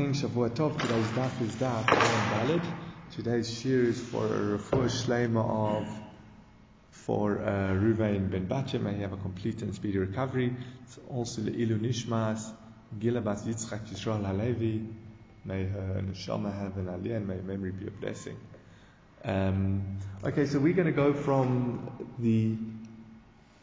[0.00, 0.80] morning, Shavua Tov.
[0.80, 2.62] Today's daf is daf valid.
[3.12, 5.88] Today's shir is for a refuah shlema of
[6.90, 8.78] for uh, Ruvain ben Bacha.
[8.78, 10.56] May he have a complete and speedy recovery.
[10.84, 12.50] It's also the Ilu Nishmas,
[12.98, 14.86] Gila Bas Yitzchak Yisrael Halevi.
[15.44, 18.38] May her neshama have an aliyah and may her memory be a blessing.
[19.22, 22.56] Um, okay, so we're going to go from the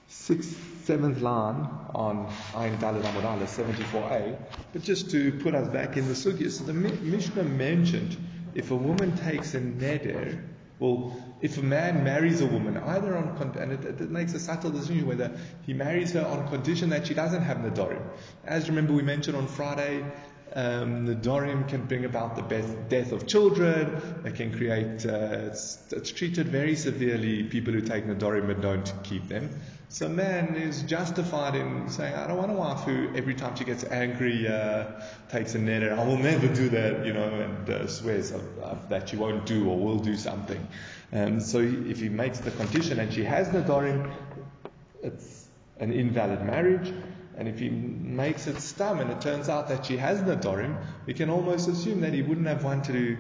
[0.08, 4.38] sixth, seventh line on Ayin Dalad Amud 74a,
[4.74, 6.50] but just to put us back in the sugya.
[6.52, 8.18] So the Mishnah mentioned
[8.56, 10.42] if a woman takes a neder,
[10.80, 14.72] well, if a man marries a woman, either on, and it, it, makes a subtle
[14.72, 18.02] decision whether he marries her on condition that she doesn't have Nadarim.
[18.46, 20.04] As remember we mentioned on Friday,
[20.54, 21.16] um, the
[21.68, 22.42] can bring about the
[22.90, 24.02] death of children.
[24.24, 28.92] They can create, uh, it's, it's, treated very severely, people who take Nadorim and don't
[29.04, 29.50] keep them.
[29.90, 33.64] So man is justified in saying, I don't want a wife who every time she
[33.64, 34.86] gets angry uh,
[35.30, 35.98] takes a neder.
[35.98, 38.34] I will never do that, you know, and uh, swears
[38.90, 40.68] that she won't do or will do something.
[41.14, 44.12] And so if he makes the condition and she has the Nadorim,
[45.04, 45.48] it's
[45.80, 46.94] an invalid marriage.
[47.38, 50.84] And if he makes it stam and it turns out that she has the Nadarim,
[51.06, 53.18] we can almost assume that he wouldn't have wanted to,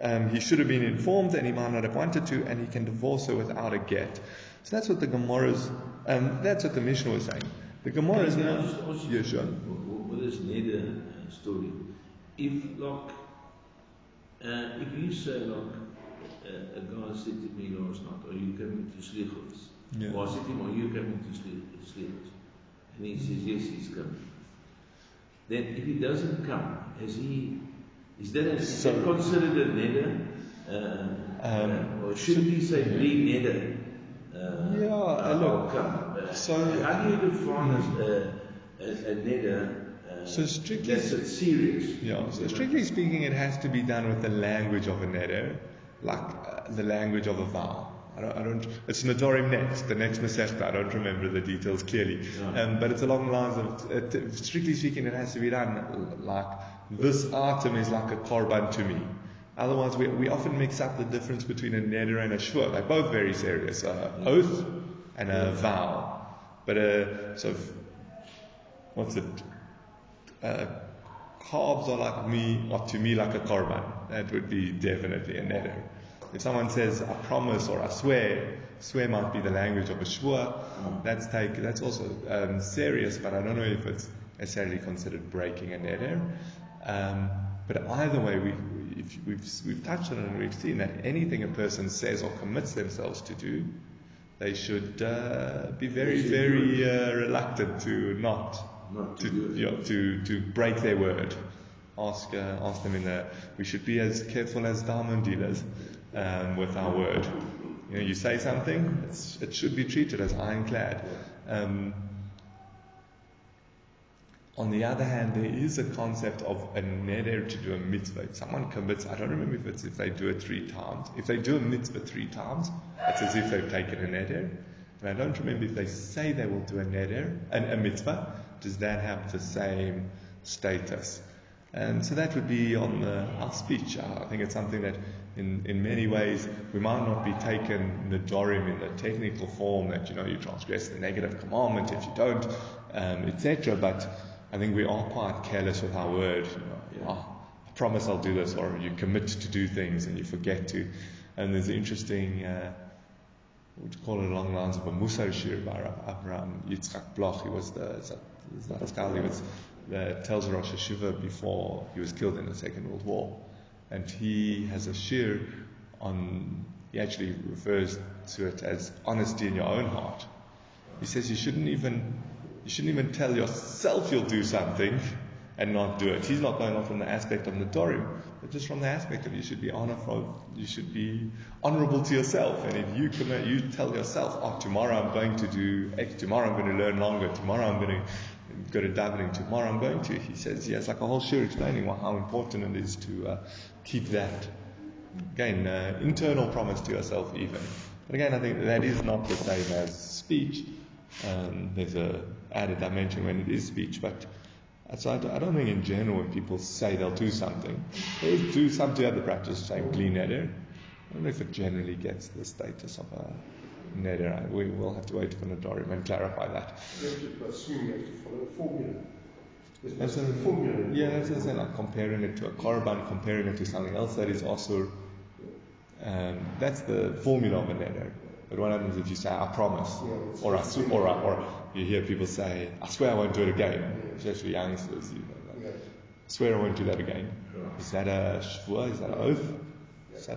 [0.00, 2.70] um, he should have been informed and he might not have wanted to, and he
[2.70, 4.20] can divorce her without a get.
[4.64, 5.70] So that's what the Gemara's,
[6.06, 7.42] um, that's what the Mishnah was saying.
[7.84, 8.64] The Gemara is not.
[9.10, 9.42] Yeah, sure.
[9.44, 11.70] What is Neder uh, story?
[12.38, 13.10] If, like,
[14.42, 15.74] uh, if you say, like,
[16.46, 19.68] uh, a guy said to me last night, are you coming to Slichos?
[19.98, 20.12] Yeah.
[20.14, 22.30] Or I said to him, are you coming to Slichos?
[22.96, 24.30] And he says, yes, he's coming.
[25.50, 27.60] Then if he doesn't come, has he,
[28.18, 30.26] is that, a, is that considered a neder?
[30.66, 33.73] Uh, um, or should he say bli neder?
[34.74, 35.74] Uh, yeah, uh, look.
[35.74, 38.00] Uh, so how do you define hmm.
[38.00, 38.32] a,
[38.80, 39.62] a?
[39.62, 42.02] Uh, so strictly, serious.
[42.02, 42.30] Yeah.
[42.30, 45.56] So strictly speaking, it has to be done with the language of a neder,
[46.02, 47.90] like uh, the language of a vow.
[48.16, 50.62] I don't, I don't, it's Nadorim next, the next Masechta.
[50.62, 52.20] I don't remember the details clearly.
[52.54, 56.14] Um, but it's along the lines of, it, strictly speaking, it has to be done
[56.20, 56.46] like
[56.90, 59.00] this item is like a korban to me.
[59.56, 62.72] Otherwise, we, we often mix up the difference between a neder and a shvur.
[62.72, 63.84] They're both very serious.
[63.84, 64.64] Uh, oath
[65.16, 66.26] and a vow.
[66.66, 67.54] But uh, so,
[68.94, 69.24] what's it?
[70.42, 70.66] Uh,
[71.40, 73.82] carbs are like me, or to me like a korban.
[74.10, 75.82] That would be definitely a neder.
[76.32, 80.04] If someone says, I promise or I swear, swear might be the language of a
[80.04, 80.64] shvua.
[81.04, 85.74] That's take, that's also um, serious, but I don't know if it's necessarily considered breaking
[85.74, 86.20] a neder.
[86.84, 87.30] Um,
[87.66, 91.42] but either way, we, we, we've, we've touched on it and we've seen that anything
[91.42, 93.64] a person says or commits themselves to do,
[94.38, 98.58] they should uh, be very, very uh, reluctant to not,
[98.92, 101.34] not to, to, you know, to, to break their word.
[101.96, 103.30] Ask, uh, ask them in there.
[103.56, 105.62] We should be as careful as diamond dealers
[106.14, 107.26] um, with our word.
[107.90, 109.08] You know, you say something,
[109.40, 111.04] it should be treated as ironclad.
[111.48, 111.94] Um,
[114.56, 118.22] on the other hand, there is a concept of a neder to do a mitzvah.
[118.22, 121.08] If someone commits, I don't remember if it's if they do it three times.
[121.16, 122.70] If they do a mitzvah three times,
[123.08, 124.48] it's as if they've taken a neder.
[125.00, 128.32] And I don't remember if they say they will do a neder, and a mitzvah,
[128.60, 130.10] does that have the same
[130.44, 131.20] status?
[131.72, 133.98] And so that would be on the, our speech.
[133.98, 134.94] I think it's something that
[135.36, 140.08] in, in many ways, we might not be taken Nadorim in the technical form that,
[140.08, 142.46] you know, you transgress the negative commandment if you don't,
[142.92, 143.74] um, etc.
[143.74, 144.08] But
[144.54, 146.46] I think we are quite careless with our word.
[146.94, 147.26] You know, oh,
[147.66, 150.88] I promise I'll do this, or you commit to do things and you forget to.
[151.36, 152.72] And there's an interesting, uh,
[153.82, 157.42] you call it along the lines of a Musar Shir by Abraham Yitzchak Bloch.
[157.42, 158.00] He was the,
[158.68, 159.42] Zatzkal, he was
[159.88, 163.36] the Telz Rosh Yeshiva before he was killed in the Second World War
[163.90, 165.40] and he has a shir
[166.00, 167.98] on, he actually refers
[168.34, 170.24] to it as honesty in your own heart.
[171.00, 172.22] He says you shouldn't even,
[172.64, 174.98] you shouldn't even tell yourself you'll do something
[175.56, 176.24] and not do it.
[176.24, 178.04] He's not going on from the aspect of Nadorim,
[178.40, 181.30] but just from the aspect of you should be honorable, you should be
[181.62, 182.64] honorable to yourself.
[182.64, 186.48] And if you commit, you tell yourself, oh, tomorrow I'm going to do X, tomorrow
[186.48, 188.02] I'm going to learn longer, tomorrow I'm going to
[188.70, 189.68] go to davening tomorrow.
[189.68, 190.18] I'm going to.
[190.18, 193.38] He says has like a whole shir explaining how important it is to uh,
[193.84, 194.48] keep that
[195.32, 197.60] again uh, internal promise to yourself even.
[198.06, 200.64] But again, I think that is not the same as speech.
[201.22, 202.22] Um, there's a
[202.52, 204.26] added dimension when it is speech, but
[204.96, 207.82] so I, I don't think in general when people say they'll do something,
[208.20, 210.48] they do some to other practice saying clean neder.
[210.48, 213.32] I don't know if it generally gets the status of a
[213.96, 214.50] neder.
[214.50, 216.78] We will have to wait for Nadorim and clarify that.
[217.48, 218.94] assume you have to follow a formula.
[219.84, 220.92] That's a formula.
[220.92, 223.94] Yeah, that's what I'm saying, like comparing it to a korban, comparing it to something
[223.94, 224.90] else that is also,
[226.02, 228.10] um, that's the formula of a neder.
[228.54, 229.92] But what happens if you say, I promise,
[230.40, 233.42] or, I, sw- or, I, or you hear people say, I swear I won't do
[233.42, 235.74] it again, especially youngsters, you know, like,
[236.28, 237.32] swear I won't do that again.
[237.80, 238.92] Is that a shvua?
[238.92, 239.42] Is that an oath?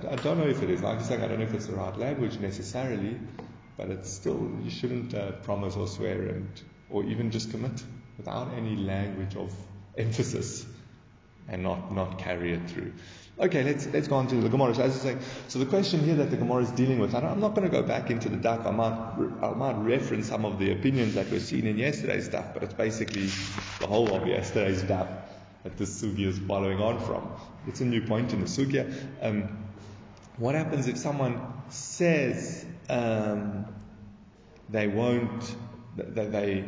[0.10, 0.82] I don't know if it is.
[0.82, 3.20] Like I'm saying, I don't know if it's the right language necessarily,
[3.78, 6.50] but it's still, you shouldn't uh, promise or swear and,
[6.90, 7.84] or even just commit
[8.18, 9.54] without any language of
[9.96, 10.66] emphasis
[11.48, 12.94] and not, not carry it through.
[13.40, 14.74] Okay, let's, let's go on to the Gemara.
[14.74, 15.18] So, as I say,
[15.48, 17.84] so the question here that the Gemara is dealing with, I'm not going to go
[17.84, 18.66] back into the dark.
[18.66, 19.14] I might,
[19.44, 22.74] I might reference some of the opinions that were seen in yesterday's stuff, but it's
[22.74, 23.28] basically
[23.80, 25.08] the whole of yesterday's stuff
[25.64, 27.32] that this sugi is following on from.
[27.68, 28.92] It's a new point in the sugya.
[29.22, 29.68] Um,
[30.38, 33.68] what happens if someone says um,
[34.70, 35.56] they won't,
[35.96, 36.66] they, they,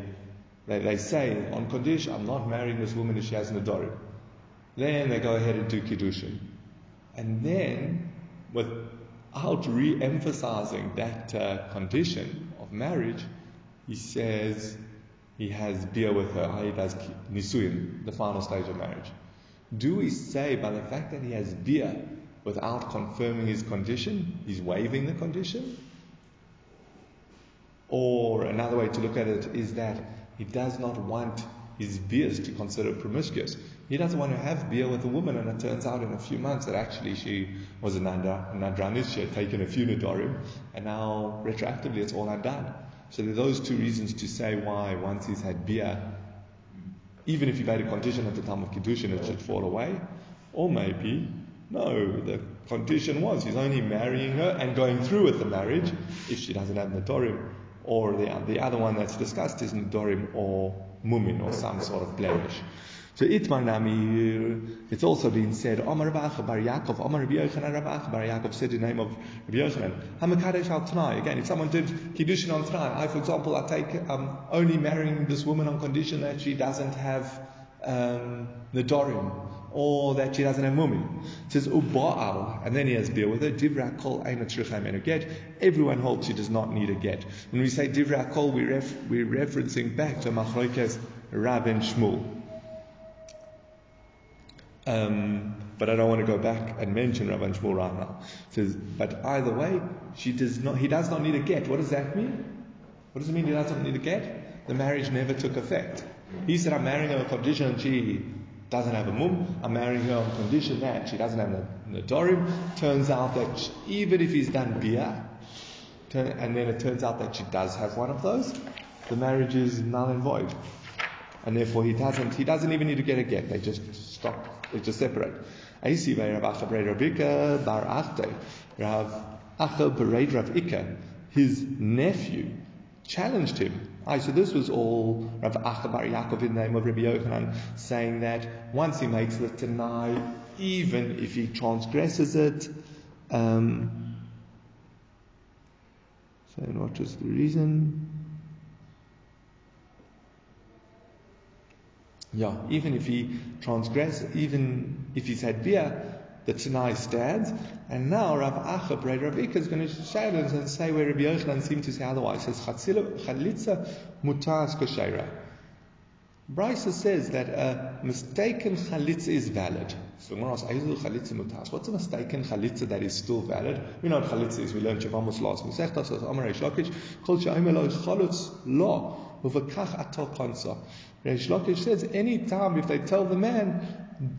[0.68, 3.98] they, they say on condition, I'm not marrying this woman if she has an Nadorim.
[4.78, 6.38] Then they go ahead and do Kiddushin.
[7.20, 8.14] And then,
[8.54, 13.22] without re emphasizing that uh, condition of marriage,
[13.88, 14.78] he says
[15.38, 16.96] he has bia with her, he does
[17.30, 19.12] nisuin, the final stage of marriage.
[19.78, 21.94] Do we say by the fact that he has bia
[22.46, 25.78] without confirming his condition, he's waiving the condition?
[27.90, 29.98] Or another way to look at it is that
[30.38, 31.44] he does not want
[31.78, 33.58] his beers to consider promiscuous.
[33.90, 36.20] He doesn't want to have bia with a woman, and it turns out in a
[36.20, 37.50] few months that actually she
[37.82, 40.38] was a nadranis, she had taken a few nadorim,
[40.76, 42.72] and now retroactively it's all undone.
[43.10, 46.14] So there are those two reasons to say why once he's had bia,
[47.26, 50.00] even if he made a condition at the time of Kiddushin, it should fall away.
[50.54, 51.28] Or maybe,
[51.72, 55.92] no, the condition was he's only marrying her and going through with the marriage
[56.30, 57.54] if she doesn't have nadorim.
[57.84, 62.16] Or the, the other one that's discussed is nadorim or mumin or some sort of
[62.16, 62.54] blemish.
[63.20, 68.10] So Itmar Nami, it's also been said, Omar Rabach Bar Yaakov, Omar Rabbi Yochanan Rabach
[68.10, 69.12] Bar Yaakov said the name of
[69.46, 69.92] Rabbi Yochanan.
[70.22, 71.18] Hamakadesh al Tanai.
[71.18, 71.86] Again, if someone did
[72.16, 76.22] Kiddushin on Tanai, I, for example, I take um, only marrying this woman on condition
[76.22, 77.46] that she doesn't have
[77.84, 79.34] um, Nadorim
[79.74, 81.22] or that she doesn't have mumin.
[81.48, 83.52] It says uba'al, and then he has bia with her.
[83.52, 85.28] Divra kol a get.
[85.60, 87.26] Everyone holds she does not need a get.
[87.52, 90.98] When we say divra kol, we ref, we're referencing back to Machloikas
[91.34, 92.39] Rav and Shmuel.
[94.90, 98.20] Um, but I don't want to go back and mention Rabban Shmuel right now.
[98.50, 99.80] Says, but either way,
[100.16, 100.78] she does not.
[100.78, 101.68] He does not need a get.
[101.68, 102.66] What does that mean?
[103.14, 103.46] What does it mean?
[103.46, 104.68] He does not need a get.
[104.68, 106.04] The marriage never took effect.
[106.48, 108.26] He said, "I'm marrying her on condition she
[108.70, 109.62] doesn't have a mum.
[109.64, 113.72] I'm marrying her on condition that she doesn't have a nadorim." Turns out that she,
[113.88, 115.24] even if he's done bia,
[116.14, 118.54] and then it turns out that she does have one of those,
[119.08, 120.54] the marriage is null and void,
[121.46, 122.36] and therefore he doesn't.
[122.36, 123.50] He doesn't even need to get a get.
[123.50, 125.34] They just stop they just separate.
[125.82, 128.34] I see by Rav Acha Bered Rav Ika Bar Achte,
[128.78, 129.12] Rav
[129.60, 130.96] Acha Bered Rav Ika,
[131.30, 132.50] his nephew,
[133.04, 133.88] challenged him.
[134.06, 137.56] I so this was all Rav Acha Bar Yaakov in the name of Rabbi Yochanan
[137.76, 140.22] saying that once he makes the Tanai,
[140.58, 142.70] even if he transgresses it,
[143.32, 144.18] um,
[146.56, 148.09] so what was the reason?
[152.34, 157.52] Yeah, even if he transgressed, even if he's had bia, the Tanai stands.
[157.90, 161.62] And now Rav Acha, Brad Rav is going to challenge and say where Rabbi Yochanan
[161.64, 162.46] seemed to say otherwise.
[162.46, 163.92] He says, Chalitza
[164.24, 165.28] mutas kosheira.
[166.52, 169.94] Brisa says that a mistaken chalitza is valid.
[170.18, 173.80] So what's a mistaken chalitza that is still valid?
[174.02, 174.74] We know what chalitza is.
[174.74, 176.04] We learned Yevamos last Masechta.
[176.04, 176.92] So Amar Reish Lakish,
[177.24, 180.76] Kol she'omer lo chalutz lo, uvakach ato konsa.
[181.26, 183.86] Reish Lakish says, any time if they tell the man,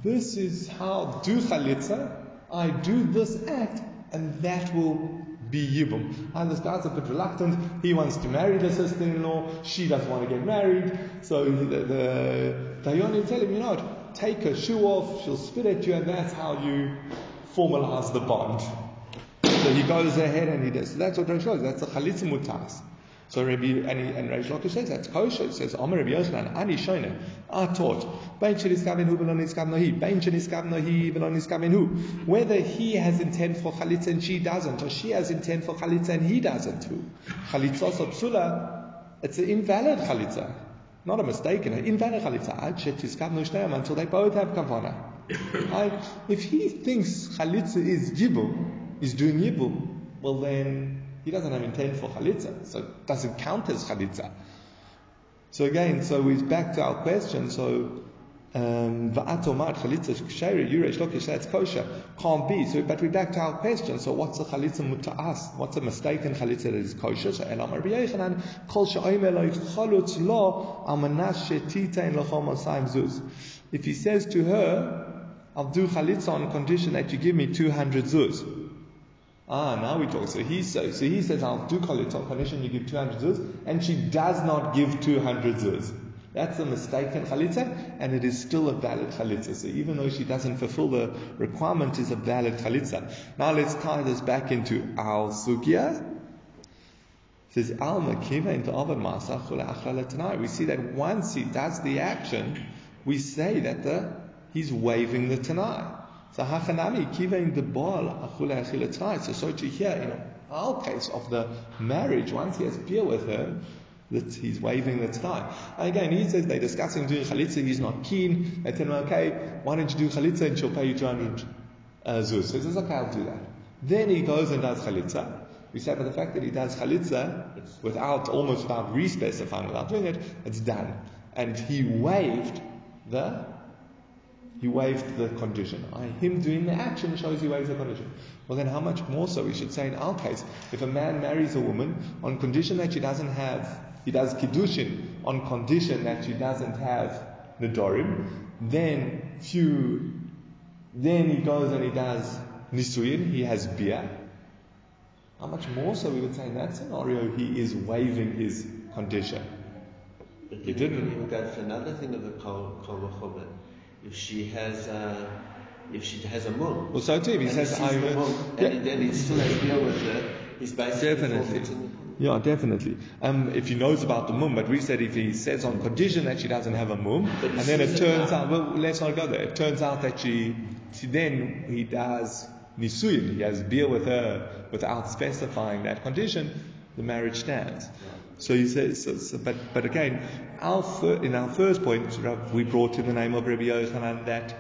[0.02, 2.10] this is how do chalitza,
[2.52, 3.82] I do this act,
[4.12, 5.20] and that will
[5.50, 6.30] be Yibum.
[6.34, 7.82] And this guy's a bit reluctant.
[7.82, 9.62] He wants to marry the sister-in-law.
[9.62, 10.99] She doesn't want to get married.
[11.22, 15.66] So the, the Dayanim tell him, you know what, take her shoe off, she'll spit
[15.66, 16.96] at you, and that's how you
[17.54, 18.60] formalize the bond.
[19.44, 20.92] So he goes ahead and he does.
[20.92, 21.44] So that's what Rosh.
[21.44, 22.80] That's a chalitza mutas.
[23.30, 25.44] So Rabbi and, he, and Reish Lakish says that's kosher.
[25.44, 27.16] It says Amar Rabbi Yochanan Ani Shone.
[27.49, 31.87] I taught Bein Sheniskaven Hu V'Lo Niskaven He Bein Sheniskaven He V'Lo Niskaven Hu.
[32.26, 36.08] Whether he has intent for chalitza and she doesn't, or she has intent for chalitza
[36.08, 36.82] and he doesn't.
[36.84, 37.04] Who
[37.50, 38.94] chalitza psula?
[39.22, 40.52] It's an invalid chalitza,
[41.04, 42.60] not a mistaken, an invalid chalitza.
[42.60, 44.92] Ad Shetiskaven Shteim until they both have kavana.
[46.28, 51.97] If he thinks chalitza is yibum, is doing yibum, well then he doesn't have intent
[51.97, 54.31] for chalitza, so it doesn't count as chalitza.
[55.50, 57.50] So again, so we're back to our question.
[57.50, 58.03] So
[58.53, 61.87] Um, Va'atomar chalitza ksheri yuresh lokish that's kosher
[62.19, 62.67] can't be.
[62.67, 64.00] So, but we're back to our question.
[64.00, 65.57] So, what's a chalitza muta'as?
[65.57, 67.33] What's a mistaken chalitza that is kosher?
[67.33, 73.23] So, elam Rabbi Yochanan kol she'omer lo chalutz lo amanas shetitein lochom osayim zuz.
[73.71, 78.07] If he says to her, "I'll do chalitza on condition that you give me 200
[78.07, 78.43] zuz,"
[79.52, 80.28] Ah, now we talk.
[80.28, 83.97] So he says, so he says, I'll do chalitza you give 200 zuz, and she
[83.97, 85.92] does not give 200 zuz.
[86.33, 89.57] That's a mistaken chalitza, and it is still a valid chalitza.
[89.57, 93.12] So even though she doesn't fulfill the requirement, is a valid chalitza.
[93.38, 96.07] Now let's tie this back into our sugya.
[97.49, 102.64] Says al makiva into avad masach We see that once he does the action,
[103.04, 104.12] we say that the
[104.52, 106.00] he's waiving the tanai.
[106.32, 108.04] So hachanami kiva in the ball
[108.38, 110.20] achule achile So so to hear in
[110.50, 113.56] our case of the marriage, once he has bia with her,
[114.10, 115.54] that he's waving the.
[115.78, 118.62] And again, he says they're discussing doing chalitza, he's not keen.
[118.64, 121.42] They tell him, okay, why don't you do chalitza and she'll pay you 200
[122.04, 122.44] uh, zuz.
[122.44, 123.38] So he says, okay, I'll do that.
[123.82, 125.46] Then he goes and does chalitza.
[125.72, 130.06] We say, but the fact that he does chalitza without, almost without re-specifying, without doing
[130.06, 130.92] it, it's done.
[131.37, 132.60] And he waived
[133.08, 133.46] the
[134.61, 135.85] he waived the condition.
[135.93, 138.11] I, him doing the action shows he waives the condition.
[138.47, 141.21] Well, then how much more so we should say in our case, if a man
[141.21, 146.25] marries a woman on condition that she doesn't have he does kiddushin on condition that
[146.25, 147.26] she doesn't have
[147.61, 148.29] nedorim,
[148.61, 150.12] then few,
[150.95, 152.38] then he goes and he does
[152.73, 154.09] nisuyin, he has bia.
[155.38, 159.43] How much more so we would say in that scenario he is waiving his condition.
[160.49, 161.29] But he didn't.
[161.29, 162.83] for another thing of the kol
[164.07, 164.88] If she has.
[164.88, 165.28] Uh,
[165.92, 166.92] if she has a mum.
[166.92, 167.90] Well, so too, if he says, I.
[167.90, 171.28] And then he still has bia with her, he's basically.
[171.28, 171.90] Definitely.
[172.19, 172.99] Yeah, definitely.
[173.23, 176.26] Um, if he knows about the mum, but we said if he says on condition
[176.26, 179.26] that she doesn't have a mum, and then it turns out, well, let's not go
[179.26, 179.40] there.
[179.40, 180.54] It turns out that she,
[180.92, 182.47] she then he does
[182.78, 187.88] nisuyin, he has bia with her without specifying that condition, the marriage stands.
[188.40, 190.26] So he says, so, so, but, but again,
[190.61, 192.18] our fir- in our first point,
[192.52, 194.54] we brought in the name of Rabbi Yochanan that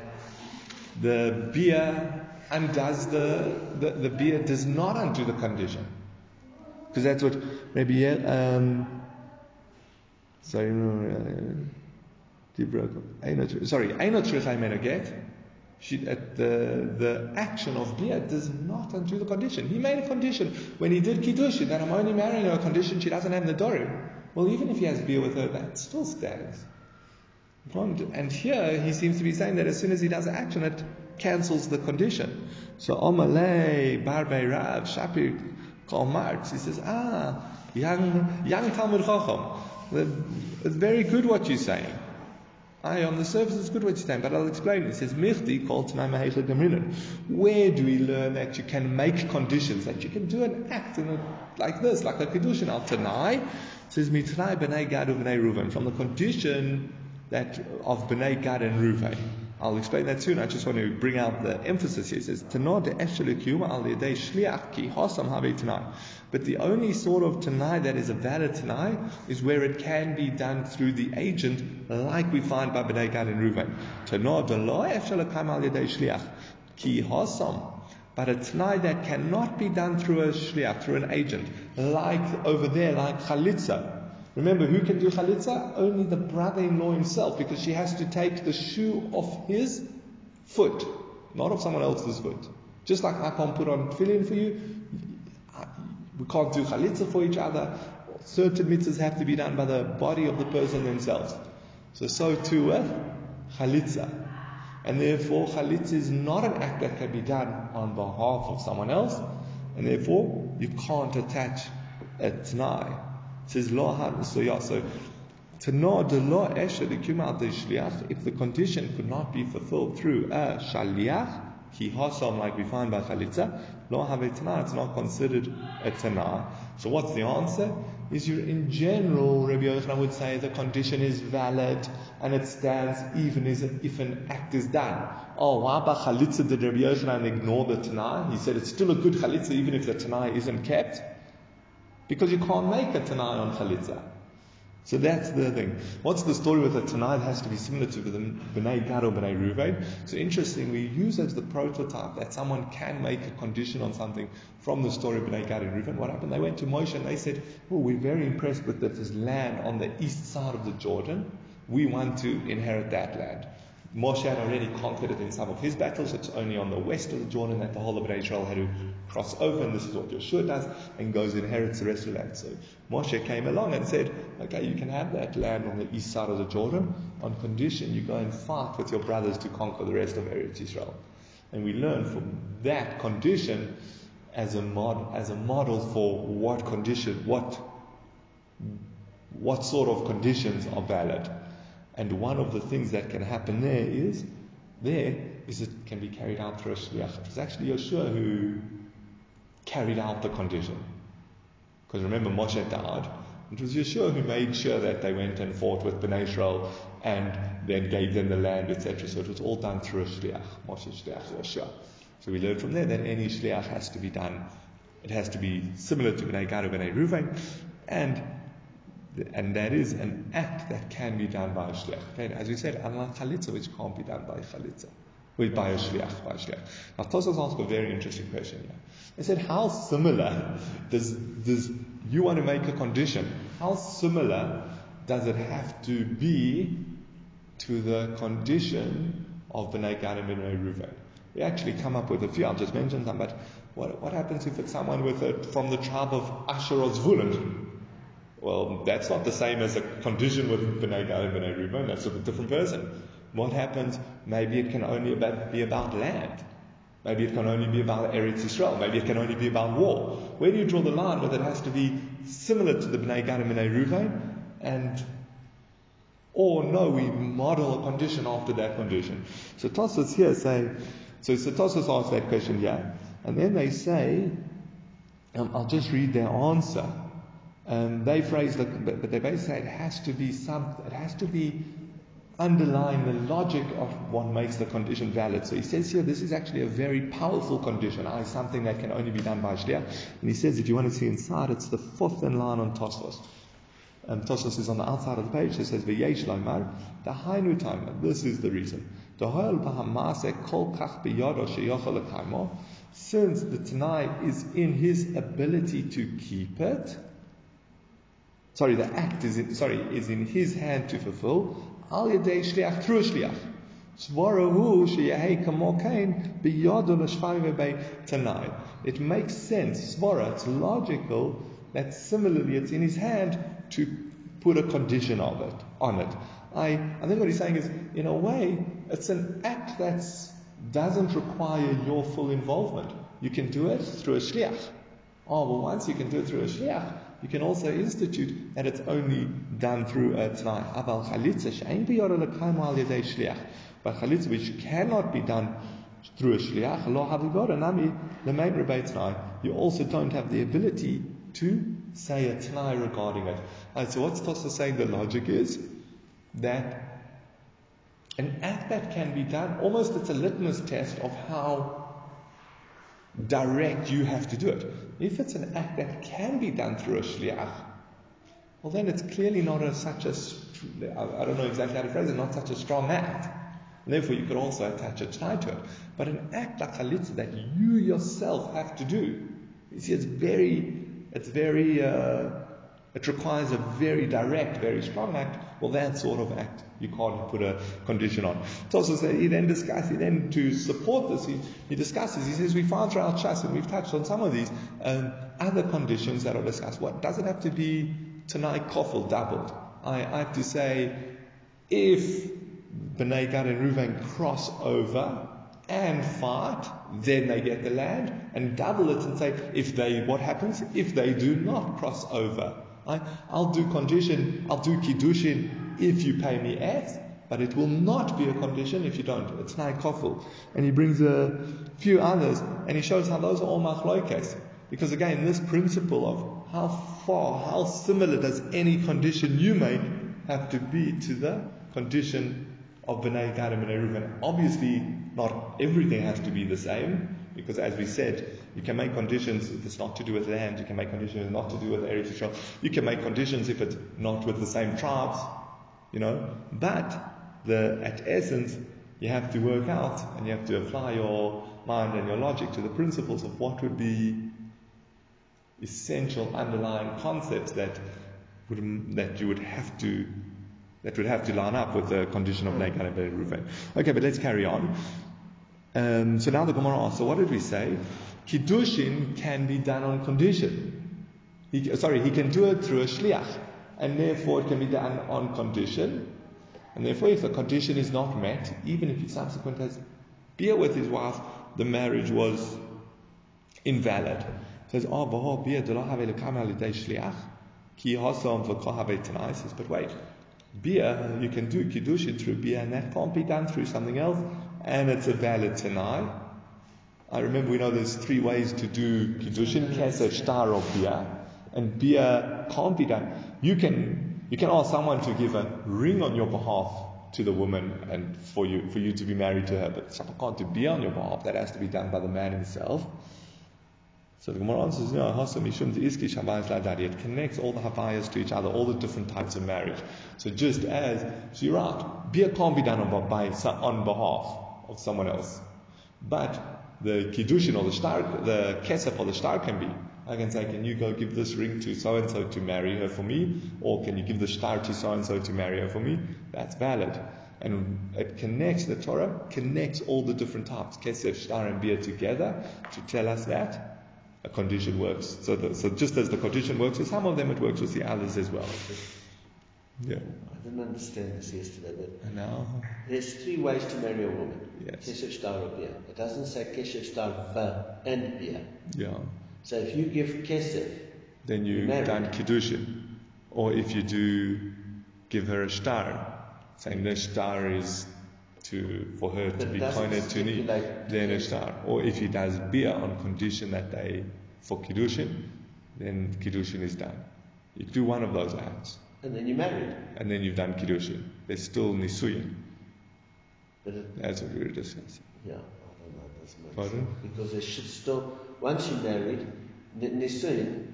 [1.00, 5.86] the bia undoes the, the, the bia does not undo the condition.
[6.88, 7.36] Because that's what
[7.74, 9.02] maybe um,
[10.42, 11.66] sorry no
[12.56, 12.64] uh,
[13.64, 15.29] sorry Einot get.
[15.80, 19.66] She, at the, the action of bia does not undo the condition.
[19.66, 23.00] He made a condition when he did Kiddushin that I'm only marrying her a condition
[23.00, 24.08] she doesn't have the Dorim.
[24.34, 26.58] Well, even if he has bia with her, that still stands.
[27.74, 30.82] And here he seems to be saying that as soon as he does action, it
[31.18, 32.48] cancels the condition.
[32.78, 35.38] So Omalei, Barbe Rav, Shapir,
[35.86, 36.42] Karl.
[36.50, 37.42] He says, ah,
[37.74, 39.62] young, young Talmud Chacham,
[40.64, 41.92] it's very good what you're saying.
[42.82, 44.84] Aye, on the surface it's good what you're saying, but I'll explain.
[44.84, 45.90] It says, Michti called
[47.28, 50.96] Where do we learn that you can make conditions, that you can do an act
[50.96, 51.18] in a,
[51.58, 53.42] like this, like a Kiddushin al Tanai?
[53.90, 56.94] Says, Mitrai b'nei Gad b'nei Reuven, from the condition
[57.28, 59.18] that of b'nei Gad and Reuven.
[59.62, 60.38] I'll explain that soon.
[60.38, 62.18] I just want to bring out the emphasis here.
[62.18, 65.92] It says, shliach ki hosam
[66.30, 68.96] But the only sort of tanai that is a valid tanai
[69.28, 73.26] is where it can be done through the agent, like we find by Bnei Gad
[73.26, 73.74] and Reuven.
[74.06, 76.22] Tanah lo al shliach
[76.76, 77.74] ki hosam.
[78.14, 82.66] But a tanai that cannot be done through a shliach, through an agent, like over
[82.66, 83.99] there, like chalitza.
[84.36, 85.72] Remember, who can do chalitza?
[85.76, 89.84] Only the brother-in-law himself, because she has to take the shoe off his
[90.46, 90.84] foot,
[91.34, 92.48] not of someone else's foot.
[92.84, 94.60] Just like I can't put on tefillin for you,
[96.18, 97.76] we can't do chalitza for each other.
[98.24, 101.34] Certain mitzvahs have to be done by the body of the person themselves.
[101.94, 102.92] So, so too with
[103.58, 104.08] chalitza.
[104.84, 108.90] And therefore, chalitza is not an act that can be done on behalf of someone
[108.90, 109.18] else,
[109.76, 111.62] and therefore, you can't attach
[112.20, 113.09] a t'nai
[113.50, 113.90] says lo
[114.36, 114.80] yeah, so
[115.66, 120.58] the law eh, esha the shliach, if the condition could not be fulfilled through a
[120.72, 125.52] shaliach, ki hasam like we find by chalitza, lo have it's not considered
[125.82, 126.46] a tana.
[126.78, 127.74] So what's the answer?
[128.12, 131.88] Is you in general, Rabbi Yochanan would say the condition is valid
[132.20, 135.08] and it stands even if an act is done.
[135.36, 138.28] Oh, why by chalitza did Rabbi Yochanan ignore the tana?
[138.30, 141.02] He said it's still a good chalitza even if the tana isn't kept.
[142.10, 144.02] Because you can't make a Tanai on Chalitza.
[144.82, 145.78] So that's the thing.
[146.02, 147.18] What's the story with a Tanai?
[147.18, 149.84] Has to be similar to the B'nai Gad or B'nai Ruvain.
[150.06, 154.28] So interesting, we use as the prototype that someone can make a condition on something
[154.58, 155.94] from the story of B'nai Gad and Ruvain.
[155.94, 156.32] What happened?
[156.32, 159.78] They went to Moshe and they said, oh, we're very impressed with this land on
[159.78, 161.30] the east side of the Jordan.
[161.68, 163.46] We want to inherit that land.
[163.96, 166.12] Moshe had already conquered it in some of his battles.
[166.12, 168.68] It's only on the west of the Jordan that the whole of Israel had to
[169.08, 170.68] cross over, and this is what Yehoshua does,
[170.98, 172.36] and goes and inherits the rest of the land.
[172.36, 172.48] So
[172.88, 176.28] Moshe came along and said, okay, you can have that land on the east side
[176.28, 179.92] of the Jordan on condition you go and fight with your brothers to conquer the
[179.92, 180.94] rest of Eretz Israel.
[181.50, 183.76] And we learn from that condition
[184.34, 187.58] as a mod, as a model for what condition, what
[189.32, 191.28] what sort of conditions are valid.
[191.96, 194.24] And one of the things that can happen there is,
[194.82, 195.14] there
[195.46, 197.18] is it can be carried out through a shliach.
[197.20, 198.54] It was actually Yehoshua who
[199.64, 200.82] carried out the condition.
[201.86, 203.08] Because remember, Moshe died.
[203.52, 206.70] It was Yehoshua who made sure that they went and fought with Bnei Israel
[207.02, 209.08] and then gave them the land, etc.
[209.08, 210.42] So it was all done through a shliach.
[210.68, 211.68] Moshe shliach Yehoshua.
[212.20, 214.44] So we learn from there that any shliach has to be done.
[215.02, 217.38] It has to be similar to Bnei Gad or Bnei Ruvain,
[217.88, 218.22] and
[219.32, 222.00] and that is an act that can be done by a shliach.
[222.14, 222.32] Okay?
[222.32, 224.86] As we said, unlike chalitza, which can't be done by chalitza,
[225.36, 226.60] with by a shliach, by a shliach.
[226.96, 228.76] Now Tosfos asked a very interesting question here.
[229.16, 230.58] They said, how similar
[230.90, 231.70] does does
[232.10, 233.30] you want to make a condition?
[233.58, 234.70] How similar
[235.06, 236.78] does it have to be
[237.58, 240.92] to the condition of Bnei Gad and Ruvain?
[241.34, 242.44] We actually come up with a few.
[242.44, 243.18] I'll just mention some.
[243.18, 243.36] But
[243.74, 247.69] what, what happens if it's someone with a, from the tribe of Asher or Zvulun?
[248.40, 251.86] Well, that's not the same as a condition with Bnei Gad and Bnei Reuben.
[251.86, 253.02] That's a different person.
[253.32, 253.98] What happens?
[254.26, 255.14] Maybe it can only
[255.52, 256.44] be about land.
[257.04, 258.76] Maybe it can only be about Eretz Israel.
[258.78, 260.16] Maybe it can only be about war.
[260.38, 263.24] Where do you draw the line whether it has to be similar to the Bnei
[263.24, 264.44] Gad and Bnei Reuben?
[264.60, 265.02] And
[266.32, 269.24] or no, we model a condition after that condition.
[269.58, 270.76] So Tosfos here saying,
[271.22, 274.30] so, so Tosfos asked that question here, and then they say,
[275.34, 276.90] um, I'll just read their answer.
[277.66, 281.14] Um, they phrase, but, but they basically say it has to be some, it has
[281.16, 281.62] to be
[282.40, 285.46] underlying the logic of what makes the condition valid.
[285.46, 288.06] So he says here, this is actually a very powerful condition.
[288.06, 289.84] I something that can only be done by Shliach.
[290.20, 292.74] And he says, if you want to see inside, it's the fourth in line on
[292.74, 293.22] Tosfos.
[294.08, 295.58] Um, Tosfos is on the outside of the page.
[295.58, 296.66] It says, V'yesh loimar,
[297.04, 298.00] the hainu time.
[298.00, 298.88] This is the reason.
[302.92, 306.96] Since the Tanai is in his ability to keep it,
[308.60, 311.56] sorry, the act is in, sorry, is in his hand to fulfill,
[311.90, 313.34] al yedei shliach, through a shliach.
[318.84, 321.42] It makes sense, svara, it's logical
[321.72, 323.38] that similarly it's in his hand
[323.70, 323.86] to
[324.42, 326.14] put a condition of it, on it.
[326.54, 330.04] I, I think what he's saying is, in a way, it's an act that
[330.70, 332.92] doesn't require your full involvement.
[333.22, 334.68] You can do it through a shliach.
[335.26, 338.66] Oh, well, once you can do it through a shliach, you can also institute that
[338.66, 339.28] it's only
[339.58, 340.74] done through a t'nai.
[340.74, 343.38] Aval chalitza she'ein al yedei shliach.
[343.82, 345.54] But chalitza which cannot be done
[346.16, 347.92] through a shliach, lo havigora nami
[348.24, 351.02] l'mein rebei You also don't have the ability
[351.34, 353.40] to say a t'nai regarding it.
[353.74, 355.58] And so what's Tosa saying the logic is?
[356.34, 356.90] That
[358.18, 361.79] an act that can be done, almost it's a litmus test of how
[363.30, 364.66] direct, you have to do it.
[364.98, 367.52] If it's an act that can be done through a shliach,
[368.62, 370.14] well then it's clearly not a, such a,
[370.90, 373.28] I don't know exactly how to phrase it, not such a strong act.
[373.86, 375.58] And therefore you could also attach a tie to it.
[375.96, 379.26] But an act like a chalitza that you yourself have to do,
[379.72, 382.30] you see it's very, it's very, uh,
[382.94, 385.46] it requires a very direct, very strong act.
[385.60, 388.42] Well, that sort of act you can't put a condition on.
[388.72, 392.54] Also said he then discusses, he then to support this, he, he discusses, he says
[392.54, 394.50] we found throughout Shas, and we've touched on some of these,
[394.82, 396.80] um, other conditions that are discussed.
[396.80, 397.94] What does it have to be
[398.28, 399.52] tanai kofel doubled?
[399.84, 400.96] I, I have to say,
[401.68, 402.30] if
[402.96, 405.28] Bnei Gad and Reuven cross over
[405.68, 406.64] and fight,
[407.02, 410.62] then they get the land, and double it and say, if they, what happens?
[410.74, 412.54] If they do not cross over,
[412.86, 416.94] I, I'll do condition, I'll do kiddushin if you pay me X,
[417.28, 419.40] but it will not be a condition if you don't.
[419.40, 420.24] It's kofel.
[420.54, 421.46] And he brings a
[421.78, 424.36] few others, and he shows how those are all machlokes.
[424.70, 426.68] Because again, this principle of how
[427.06, 429.80] far, how similar does any condition you make
[430.26, 434.18] have to be to the condition of B'nai Gad and B'nai.
[434.22, 434.80] Obviously,
[435.14, 439.50] not everything has to be the same, because as we said, you can make conditions
[439.50, 441.82] if it's not to do with land, you can make conditions not to do with
[441.82, 445.18] Eretz Yisrael, you can make conditions if it's not with the same tribes,
[445.92, 446.36] you know.
[446.52, 446.96] But
[447.44, 448.56] the at essence,
[448.98, 452.52] you have to work out and you have to apply your mind and your logic
[452.52, 454.30] to the principles of what would be
[455.62, 457.78] essential underlying concepts that
[458.48, 460.06] would, that you would have to
[460.82, 462.62] That would have to line up with the condition of hmm.
[462.62, 463.46] and Reuven.
[463.76, 464.74] Okay, but let's carry on.
[465.74, 467.76] Um, so now the Gemara asks, so what did we say?
[468.26, 471.06] Kiddushin can be done on condition.
[471.52, 473.38] He, sorry, he can do it through a shliach,
[473.78, 476.12] and therefore it can be done on condition.
[476.74, 479.78] And therefore, if the condition is not met, even if he subsequently has
[480.36, 481.18] bia with his wife,
[481.56, 482.56] the marriage was
[483.64, 484.24] invalid.
[484.68, 487.14] Says, oh, bia have lekam al shliach,
[487.76, 489.90] ki hasam Says, but wait,
[490.62, 494.18] bia you can do kiddushin through bia, and that can't be done through something else
[494.64, 496.08] and it's a valid tanai.
[497.12, 501.06] I remember we know there's three ways to do kiddushin: kesef, shtar, or bia,
[501.52, 503.12] and bia can't be done.
[503.40, 507.32] You can you can ask someone to give a ring on your behalf to the
[507.32, 510.44] woman and for you for you to be married to her, but someone can't do
[510.44, 511.24] bia on your behalf.
[511.24, 512.86] That has to be done by the man himself.
[514.20, 518.74] So the Gemara answers, no, it connects all the havayas to each other, all the
[518.74, 519.78] different types of marriage.
[520.18, 521.00] So just as,
[521.32, 525.40] so you're right, bia can't be done on, by, on behalf of someone else.
[526.00, 526.40] But
[526.80, 529.68] the kiddushin or the shtar, the kesef or the shtar can be.
[530.06, 532.76] I can say, can you go give this ring to so and so to marry
[532.78, 533.42] her for me?
[533.60, 535.98] Or can you give the shtar to so and so to marry her for me?
[536.32, 536.98] That's valid.
[537.42, 542.42] And it connects, the Torah connects all the different types, kesef, shtar, and bia together
[542.72, 543.84] to tell us that
[544.24, 545.16] a condition works.
[545.22, 547.72] So, the, so just as the condition works with some of them, it works with
[547.72, 548.48] the others as well.
[549.82, 549.96] Yeah.
[549.96, 552.46] I didn't understand this yesterday, but now
[552.88, 554.40] there's three ways to marry a woman.
[554.64, 554.88] Yes.
[554.88, 555.68] Shtar bia.
[555.88, 558.40] It doesn't say kesef shtar and bia.
[558.76, 558.98] Yeah.
[559.42, 560.68] So if you give kesef,
[561.26, 562.84] then you done kiddushin,
[563.30, 564.52] or if you do
[565.08, 566.24] give her a shtar,
[566.56, 567.86] saying the shtar is
[568.44, 570.42] to for her but to be pointed to me,
[570.88, 571.54] then a shtar.
[571.66, 574.04] Or if he does bia on condition that they
[574.42, 575.28] for kiddushin,
[575.78, 577.04] then kiddushin is done.
[577.56, 578.78] You do one of those acts.
[579.02, 579.74] And then you're married.
[579.96, 581.02] And then you've done Kiddushin.
[581.26, 582.34] There's still Nisuyin.
[583.64, 585.02] But it, That's what we were discussing.
[585.26, 586.02] Yeah, I don't know.
[586.20, 586.86] That's Pardon?
[587.02, 589.26] Because there should still, once you're married,
[589.78, 590.66] Nisuyin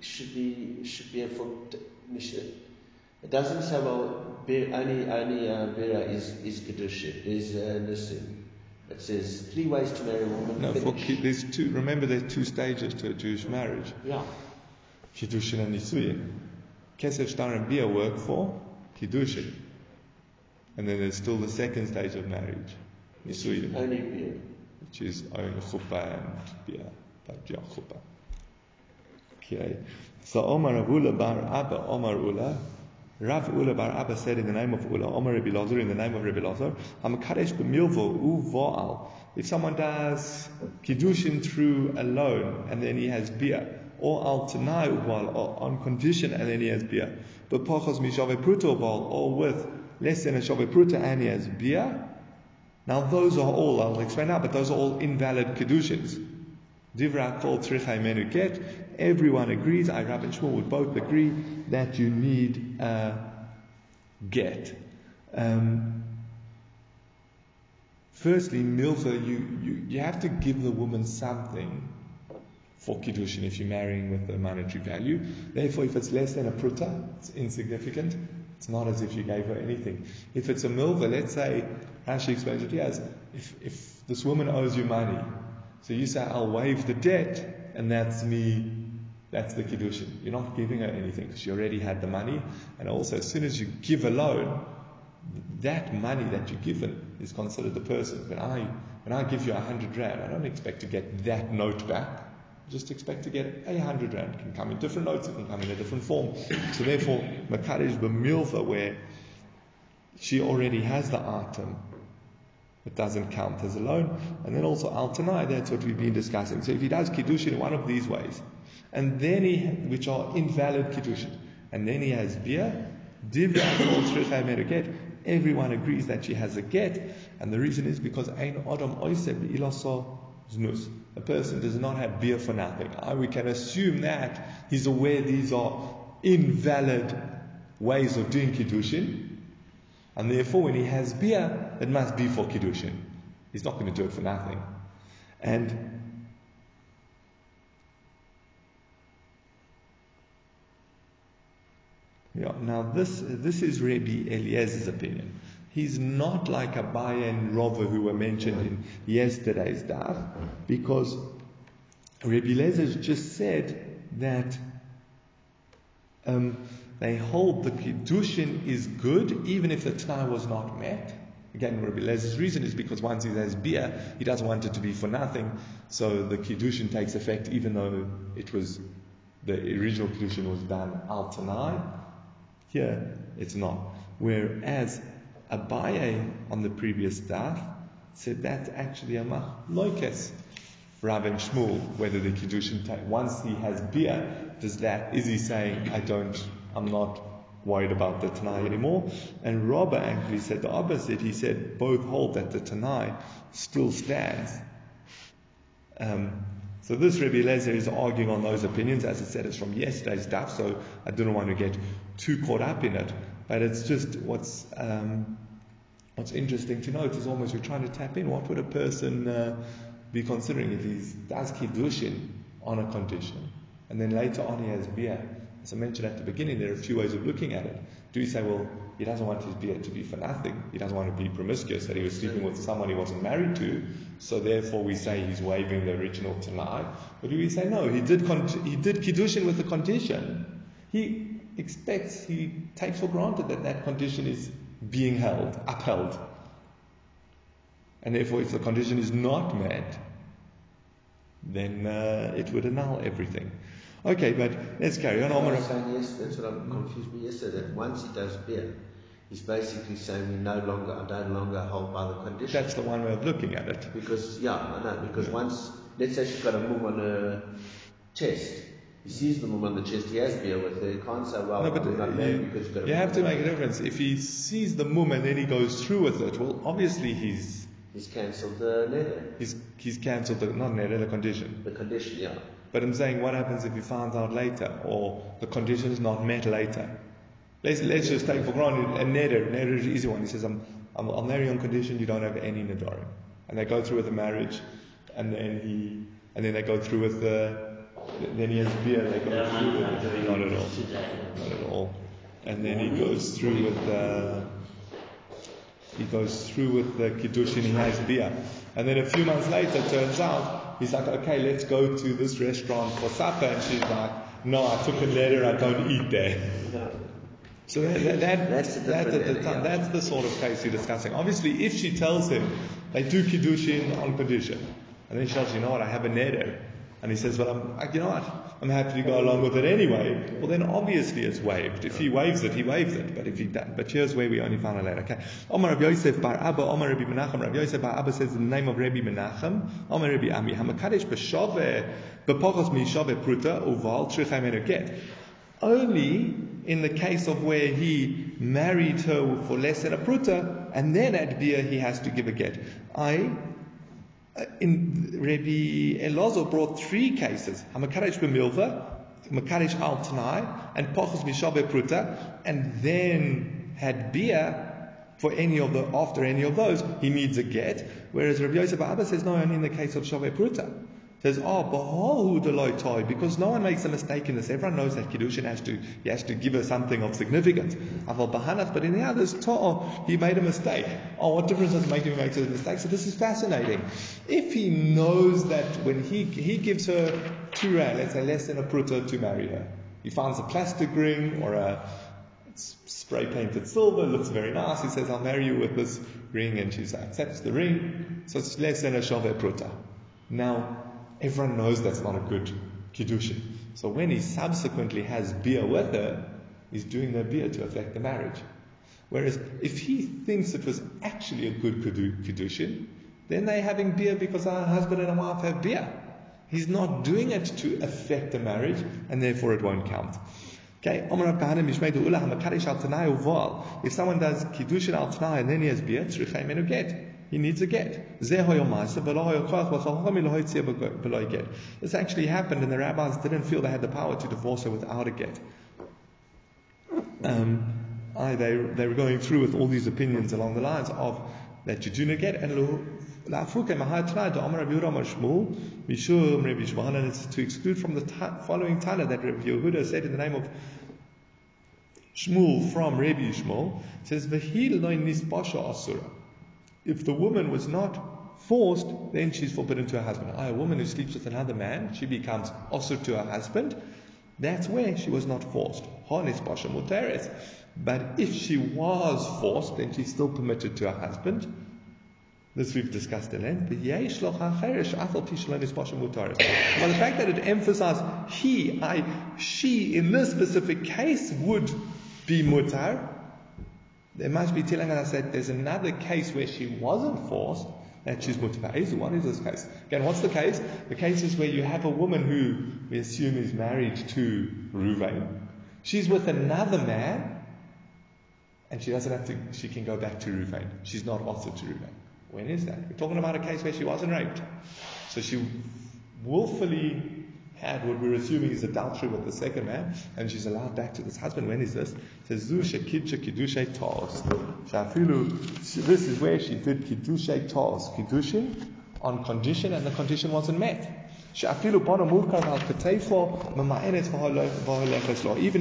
[0.00, 2.52] should be, should be a Nisuyin.
[3.22, 8.42] It doesn't say, well, only, only uh, Bera is, is Kiddushin, is uh, Nisuyin.
[8.90, 10.60] It says three ways to marry a woman.
[10.60, 11.70] No, for there's two.
[11.70, 13.92] Remember, there's two stages to a Jewish marriage.
[14.04, 14.22] Yeah.
[15.16, 16.30] Kiddushin and Nisuyin.
[16.98, 18.60] Kesef, Shtar, and Bia work for
[19.00, 19.52] Kiddushin.
[20.76, 22.74] And then there's still the second stage of marriage,
[23.26, 23.74] Nisuyin.
[23.76, 24.32] Only Bia.
[24.80, 26.84] Which is only Chuppah and Bia.
[27.26, 27.98] But yeah, Chuppah.
[29.38, 29.76] Okay.
[30.24, 32.56] So Omar Ula bar Abba, Omar Ula,
[33.20, 35.94] Rav Ula bar Abba said in the name of Ula, Omar Rabbi Lazar, in the
[35.94, 36.74] name of Rabbi Lazar,
[37.04, 39.08] Hamakadesh b'milvo u'va'al.
[39.36, 40.48] If someone does
[40.84, 46.32] Kiddushin through a loan and then he has Bia, or al tanai ubal, on condition
[46.32, 47.08] and then he has bia.
[47.48, 49.64] But pachos mishave pruta ubal, or with
[50.00, 52.08] less than a shave pruta he has bia.
[52.84, 56.26] Now those are all, I'll explain now, but those are all invalid kedushin.
[56.96, 57.58] Divra kol
[58.02, 58.60] menu get.
[58.98, 61.30] Everyone agrees, I, Rab and Shmuel would both agree
[61.68, 63.18] that you need a
[64.28, 64.76] get.
[65.32, 66.02] Um,
[68.10, 71.88] firstly, milva, you, you, you have to give the woman something
[72.82, 75.20] for Kiddushin if you're marrying with a monetary value.
[75.54, 78.16] Therefore, if it's less than a pruta, it's insignificant.
[78.56, 80.06] It's not as if you gave her anything.
[80.34, 81.64] If it's a milva, let's say,
[82.08, 83.00] Rashi explains it, yes,
[83.34, 85.18] if, if this woman owes you money,
[85.82, 88.72] so you say, I'll waive the debt, and that's me,
[89.30, 90.24] that's the Kiddushin.
[90.24, 92.42] You're not giving her anything because she already had the money.
[92.80, 94.64] And also, as soon as you give a loan,
[95.60, 98.28] that money that you're given is considered the person.
[98.28, 98.66] When I,
[99.04, 102.21] when I give you a hundred rand, I don't expect to get that note back
[102.72, 104.34] just expect to get a hundred rand.
[104.34, 106.34] It can come in different notes, it can come in a different form.
[106.72, 107.18] So therefore,
[107.50, 108.96] Makarish b'milva, where
[110.18, 111.76] she already has the item,
[112.86, 114.18] it doesn't count as a loan.
[114.44, 116.62] And then also al tanai, that's what we've been discussing.
[116.62, 118.40] So if he does kiddushin in one of these ways,
[118.92, 121.36] and then he, which are invalid kiddushin,
[121.70, 122.90] and then he has bia,
[123.30, 128.96] divya everyone agrees that she has a get, and the reason is because ein adam
[128.96, 130.88] oiseb ilaso znus.
[131.16, 132.90] A person does not have bia for nothing.
[133.18, 137.14] We can assume that he's aware these are invalid
[137.80, 139.28] ways of doing Kiddushin.
[140.16, 142.94] And therefore, when he has beer, it must be for Kiddushin.
[143.52, 144.62] He's not going to do it for nothing.
[145.40, 146.00] And
[152.34, 155.40] yeah, now this this is Rabbi Eliezer's opinion.
[155.72, 160.22] He's not like Abaye and Rava who were mentioned in yesterday's daf,
[160.66, 161.16] because
[162.22, 164.56] Rabbi Lezer just said that
[166.26, 166.58] um,
[167.00, 171.14] they hold the Kiddushin is good even if the Tanai was not met.
[171.54, 174.80] Again, Rabbi Lez's reason is because once he has bia, he doesn't want it to
[174.80, 175.50] be for nothing,
[175.88, 178.06] so the Kiddushin takes effect even though
[178.36, 178.78] it was,
[179.44, 181.80] the original Kiddushin was done al Tanai.
[182.68, 183.78] Here, it's not.
[184.18, 185.00] Whereas
[185.52, 187.62] Abaye on the previous daf
[188.14, 190.30] said that's actually a machlokes.
[191.02, 195.38] Rav and Shmuel, whether the kiddushin ta- once he has bia, does that is he
[195.38, 196.42] saying I don't,
[196.76, 197.20] I'm not
[197.64, 199.10] worried about the tanai anymore?
[199.42, 201.20] And Rabba actually said the opposite.
[201.20, 203.12] He said both hold that the tanai
[203.52, 204.52] still stands.
[205.98, 206.46] Um,
[206.82, 210.26] so this Rabbi Lezer is arguing on those opinions, as I said, it's from yesterday's
[210.26, 210.50] daf.
[210.50, 211.76] So I don't want to get
[212.16, 213.12] too caught up in it,
[213.48, 215.38] but it's just what's um,
[216.16, 218.30] what's interesting to note is almost we're trying to tap in.
[218.30, 219.56] What would a person uh,
[220.12, 222.28] be considering if he does kiddushin
[222.62, 223.50] on a condition,
[223.90, 225.20] and then later on he has bia?
[225.62, 227.80] As I mentioned at the beginning, there are a few ways of looking at it.
[228.12, 228.66] Do you say, well,
[228.98, 230.60] he doesn't want his bia to be for nothing.
[230.72, 233.56] He doesn't want to be promiscuous, that he was sleeping with someone he wasn't married
[233.56, 233.84] to,
[234.18, 236.84] so therefore we say he's waiving the original tanai.
[237.20, 240.64] But do we say, no, he did, con- he did Kiddushin with a condition.
[240.90, 244.50] He expects, he takes for granted that that condition is
[244.90, 246.18] being held, upheld.
[248.02, 249.96] And therefore, if the condition is not met,
[251.42, 253.50] then uh, it would annul everything.
[254.04, 255.30] Okay, but let's carry on.
[255.30, 257.58] I Omar- was saying yes, that's what I'm confused me yesterday.
[257.60, 258.72] That once he does bia,
[259.28, 262.60] he's basically saying we no longer, I don't longer hold by the condition.
[262.60, 263.88] That's the one way of looking at it.
[263.94, 264.98] Because yeah, I know.
[265.06, 267.42] Because once, let's say she's got a move on her
[268.14, 268.54] chest,
[269.04, 270.06] he sees the mum on the chest.
[270.06, 270.92] He has bia with her.
[270.92, 272.86] He can't say, well, No, but we're not uh, you, married because you've got a
[272.88, 273.80] you have to make a difference.
[273.80, 277.66] If he sees the mum and then he goes through with it, well, obviously he's
[277.94, 281.60] He's cancelled the leather, he's he's cancelled the not an the condition.
[281.62, 282.16] the condition.
[282.18, 282.38] Yeah.
[282.72, 286.24] But I'm saying, what happens if he finds out later, or the condition is not
[286.24, 286.88] met later?
[287.62, 289.50] Let's let's just take for granted a neder.
[289.50, 290.20] Neder is an easy one.
[290.22, 290.62] He says, I'm,
[290.96, 293.04] I'm I'll marry on condition you don't have any nedarim,
[293.48, 294.60] and they go through with the marriage,
[295.14, 297.71] and then he and then they go through with the
[298.36, 299.02] then he has bia.
[299.02, 300.28] They go through with it.
[300.28, 300.68] Not at all.
[301.36, 301.94] Not at all.
[302.44, 304.44] And then he goes through with the
[305.98, 308.32] he goes through with the kiddushin, he has bia.
[308.76, 312.40] And then a few months later, turns out, he's like, okay, let's go to this
[312.40, 313.44] restaurant for supper.
[313.44, 314.10] And she's like,
[314.44, 316.90] no, I took a letter, I don't eat there.
[317.66, 319.76] So that, that, that, That's the that, different at the letter, time, yeah.
[319.76, 321.14] that's the sort of case you're discussing.
[321.14, 322.50] Obviously, if she tells him,
[322.92, 324.58] they do kiddushin on condition,
[325.10, 326.58] and then she tells you, you know what, I have a neder.
[327.02, 328.22] And he says, well, I'm, you know what,
[328.62, 330.38] I'm happy to go along with it anyway.
[330.38, 331.84] Well, then obviously it's waived.
[331.84, 333.16] If he waives it, he waives it.
[333.16, 335.00] But if he doesn't, but here's where we only found a letter.
[335.00, 335.20] Okay.
[335.50, 337.40] Omar Rabbi Yosef Bar Abba, Omar Rabbi Menachem.
[337.40, 341.04] Rabbi Yosef Bar Abba says in the name of Rabbi Menachem, Omar Rabbi Ami, Hamakadesh
[341.04, 341.92] b'shove,
[342.28, 344.96] b'pochos mishove pruta, uval trichai get.
[345.60, 346.36] Only
[346.66, 351.16] in the case of where he married her for less than a pruta, and then
[351.16, 352.60] at bia he has to give a get.
[352.94, 353.30] I
[354.34, 358.82] Rabbi Elazar brought three cases: Hamakadesh b'milva,
[359.30, 360.42] Makadesh al Tanai,
[360.74, 362.16] and Pachos mishabe pruta,
[362.46, 367.42] and then had bia for any of the after any of those, he needs a
[367.42, 367.86] get.
[368.12, 370.72] Whereas Rabbi Yosef Abba says no, only in the case of Shaveh Pruta.
[371.22, 374.50] Says, oh, behold, Deloitai, because no one makes a mistake in this.
[374.50, 377.76] Everyone knows that Kiddushin has to, he has to give her something of significance.
[378.06, 380.84] Aval Bahanat, but in the others, Ta'ah, he made a mistake.
[381.20, 382.80] Oh, what difference does it make if he makes a mistake?
[382.80, 383.84] So this is fascinating.
[384.26, 388.64] If he knows that when he, he gives her two let's say less than a
[388.64, 389.68] pruta to marry her,
[390.02, 391.88] he finds a plastic ring or a
[392.56, 394.82] spray painted silver, looks very nice.
[394.82, 396.00] He says, I'll marry you with this
[396.32, 398.24] ring, and she accepts the ring.
[398.26, 399.70] So it's less than a Shaveh Pruta.
[400.28, 400.81] Now,
[401.22, 402.50] everyone knows that's not a good
[402.92, 403.40] Kiddushin.
[403.74, 406.28] So when he subsequently has bia with her,
[406.70, 408.38] he's doing the bia to affect the marriage.
[409.08, 412.86] Whereas if he thinks it was actually a good Kiddu- Kiddushin,
[413.28, 415.90] then they're having bia because our husband and a wife have bia.
[416.48, 420.16] He's not doing it to affect the marriage, and therefore it won't count.
[420.80, 421.08] Okay.
[421.08, 421.10] If
[423.92, 427.11] someone does Kiddushin Al and then he has bia, Get.
[427.32, 428.20] He needs a get.
[428.20, 428.30] This
[431.94, 435.08] actually happened and the rabbis didn't feel they had the power to divorce her without
[435.08, 435.40] a get.
[437.24, 437.72] Um,
[438.14, 441.22] I, they, they were going through with all these opinions along the lines of
[441.64, 442.52] that you do not get and
[447.06, 450.34] it's to exclude from the ta- following Tana that Rabbi Yehuda said in the name
[450.34, 450.46] of
[452.14, 456.04] Shmuel from Rabbi Shmuel says v'hil loy nisbasha asura
[456.84, 460.78] if the woman was not forced then she's forbidden to her husband Ah, a woman
[460.78, 463.80] who sleeps with another man she becomes also to her husband
[464.38, 465.84] that's where she was not forced.
[466.08, 467.30] Honis Basha Muteres.
[467.76, 471.46] But if she was forced, then she's still permitted to her husband.
[472.54, 473.68] This we've discussed at length.
[473.70, 473.78] But
[476.88, 479.04] the fact that it emphasized he, I,
[479.38, 481.70] she in this specific case would
[482.26, 483.08] be mutar,
[484.14, 487.66] they must be telling us that there's another case where she wasn't forced,
[488.04, 488.92] that she's mutar.
[488.94, 489.66] What is this case?
[489.86, 490.60] Again, what's the case?
[490.88, 495.40] The case is where you have a woman who we assume is married to Ruvain.
[495.82, 497.44] She's with another man,
[498.70, 500.66] and she doesn't have to, she can go back to Ruvain.
[500.82, 501.92] She's not also to Ruvain.
[502.30, 502.78] When is that?
[502.88, 504.40] We're talking about a case where she wasn't raped.
[505.10, 505.44] So she
[506.24, 507.02] willfully
[507.62, 511.02] had what we're assuming is adultery with the second man, and she's allowed back to
[511.02, 511.46] this husband.
[511.46, 511.92] When is this?
[511.92, 514.22] It says Kiddushay Tos.
[515.86, 517.88] This is where she did Kiddushay Tos.
[517.90, 518.66] Kiddushin
[519.00, 521.08] on condition, and the condition wasn't met.
[521.34, 521.50] Even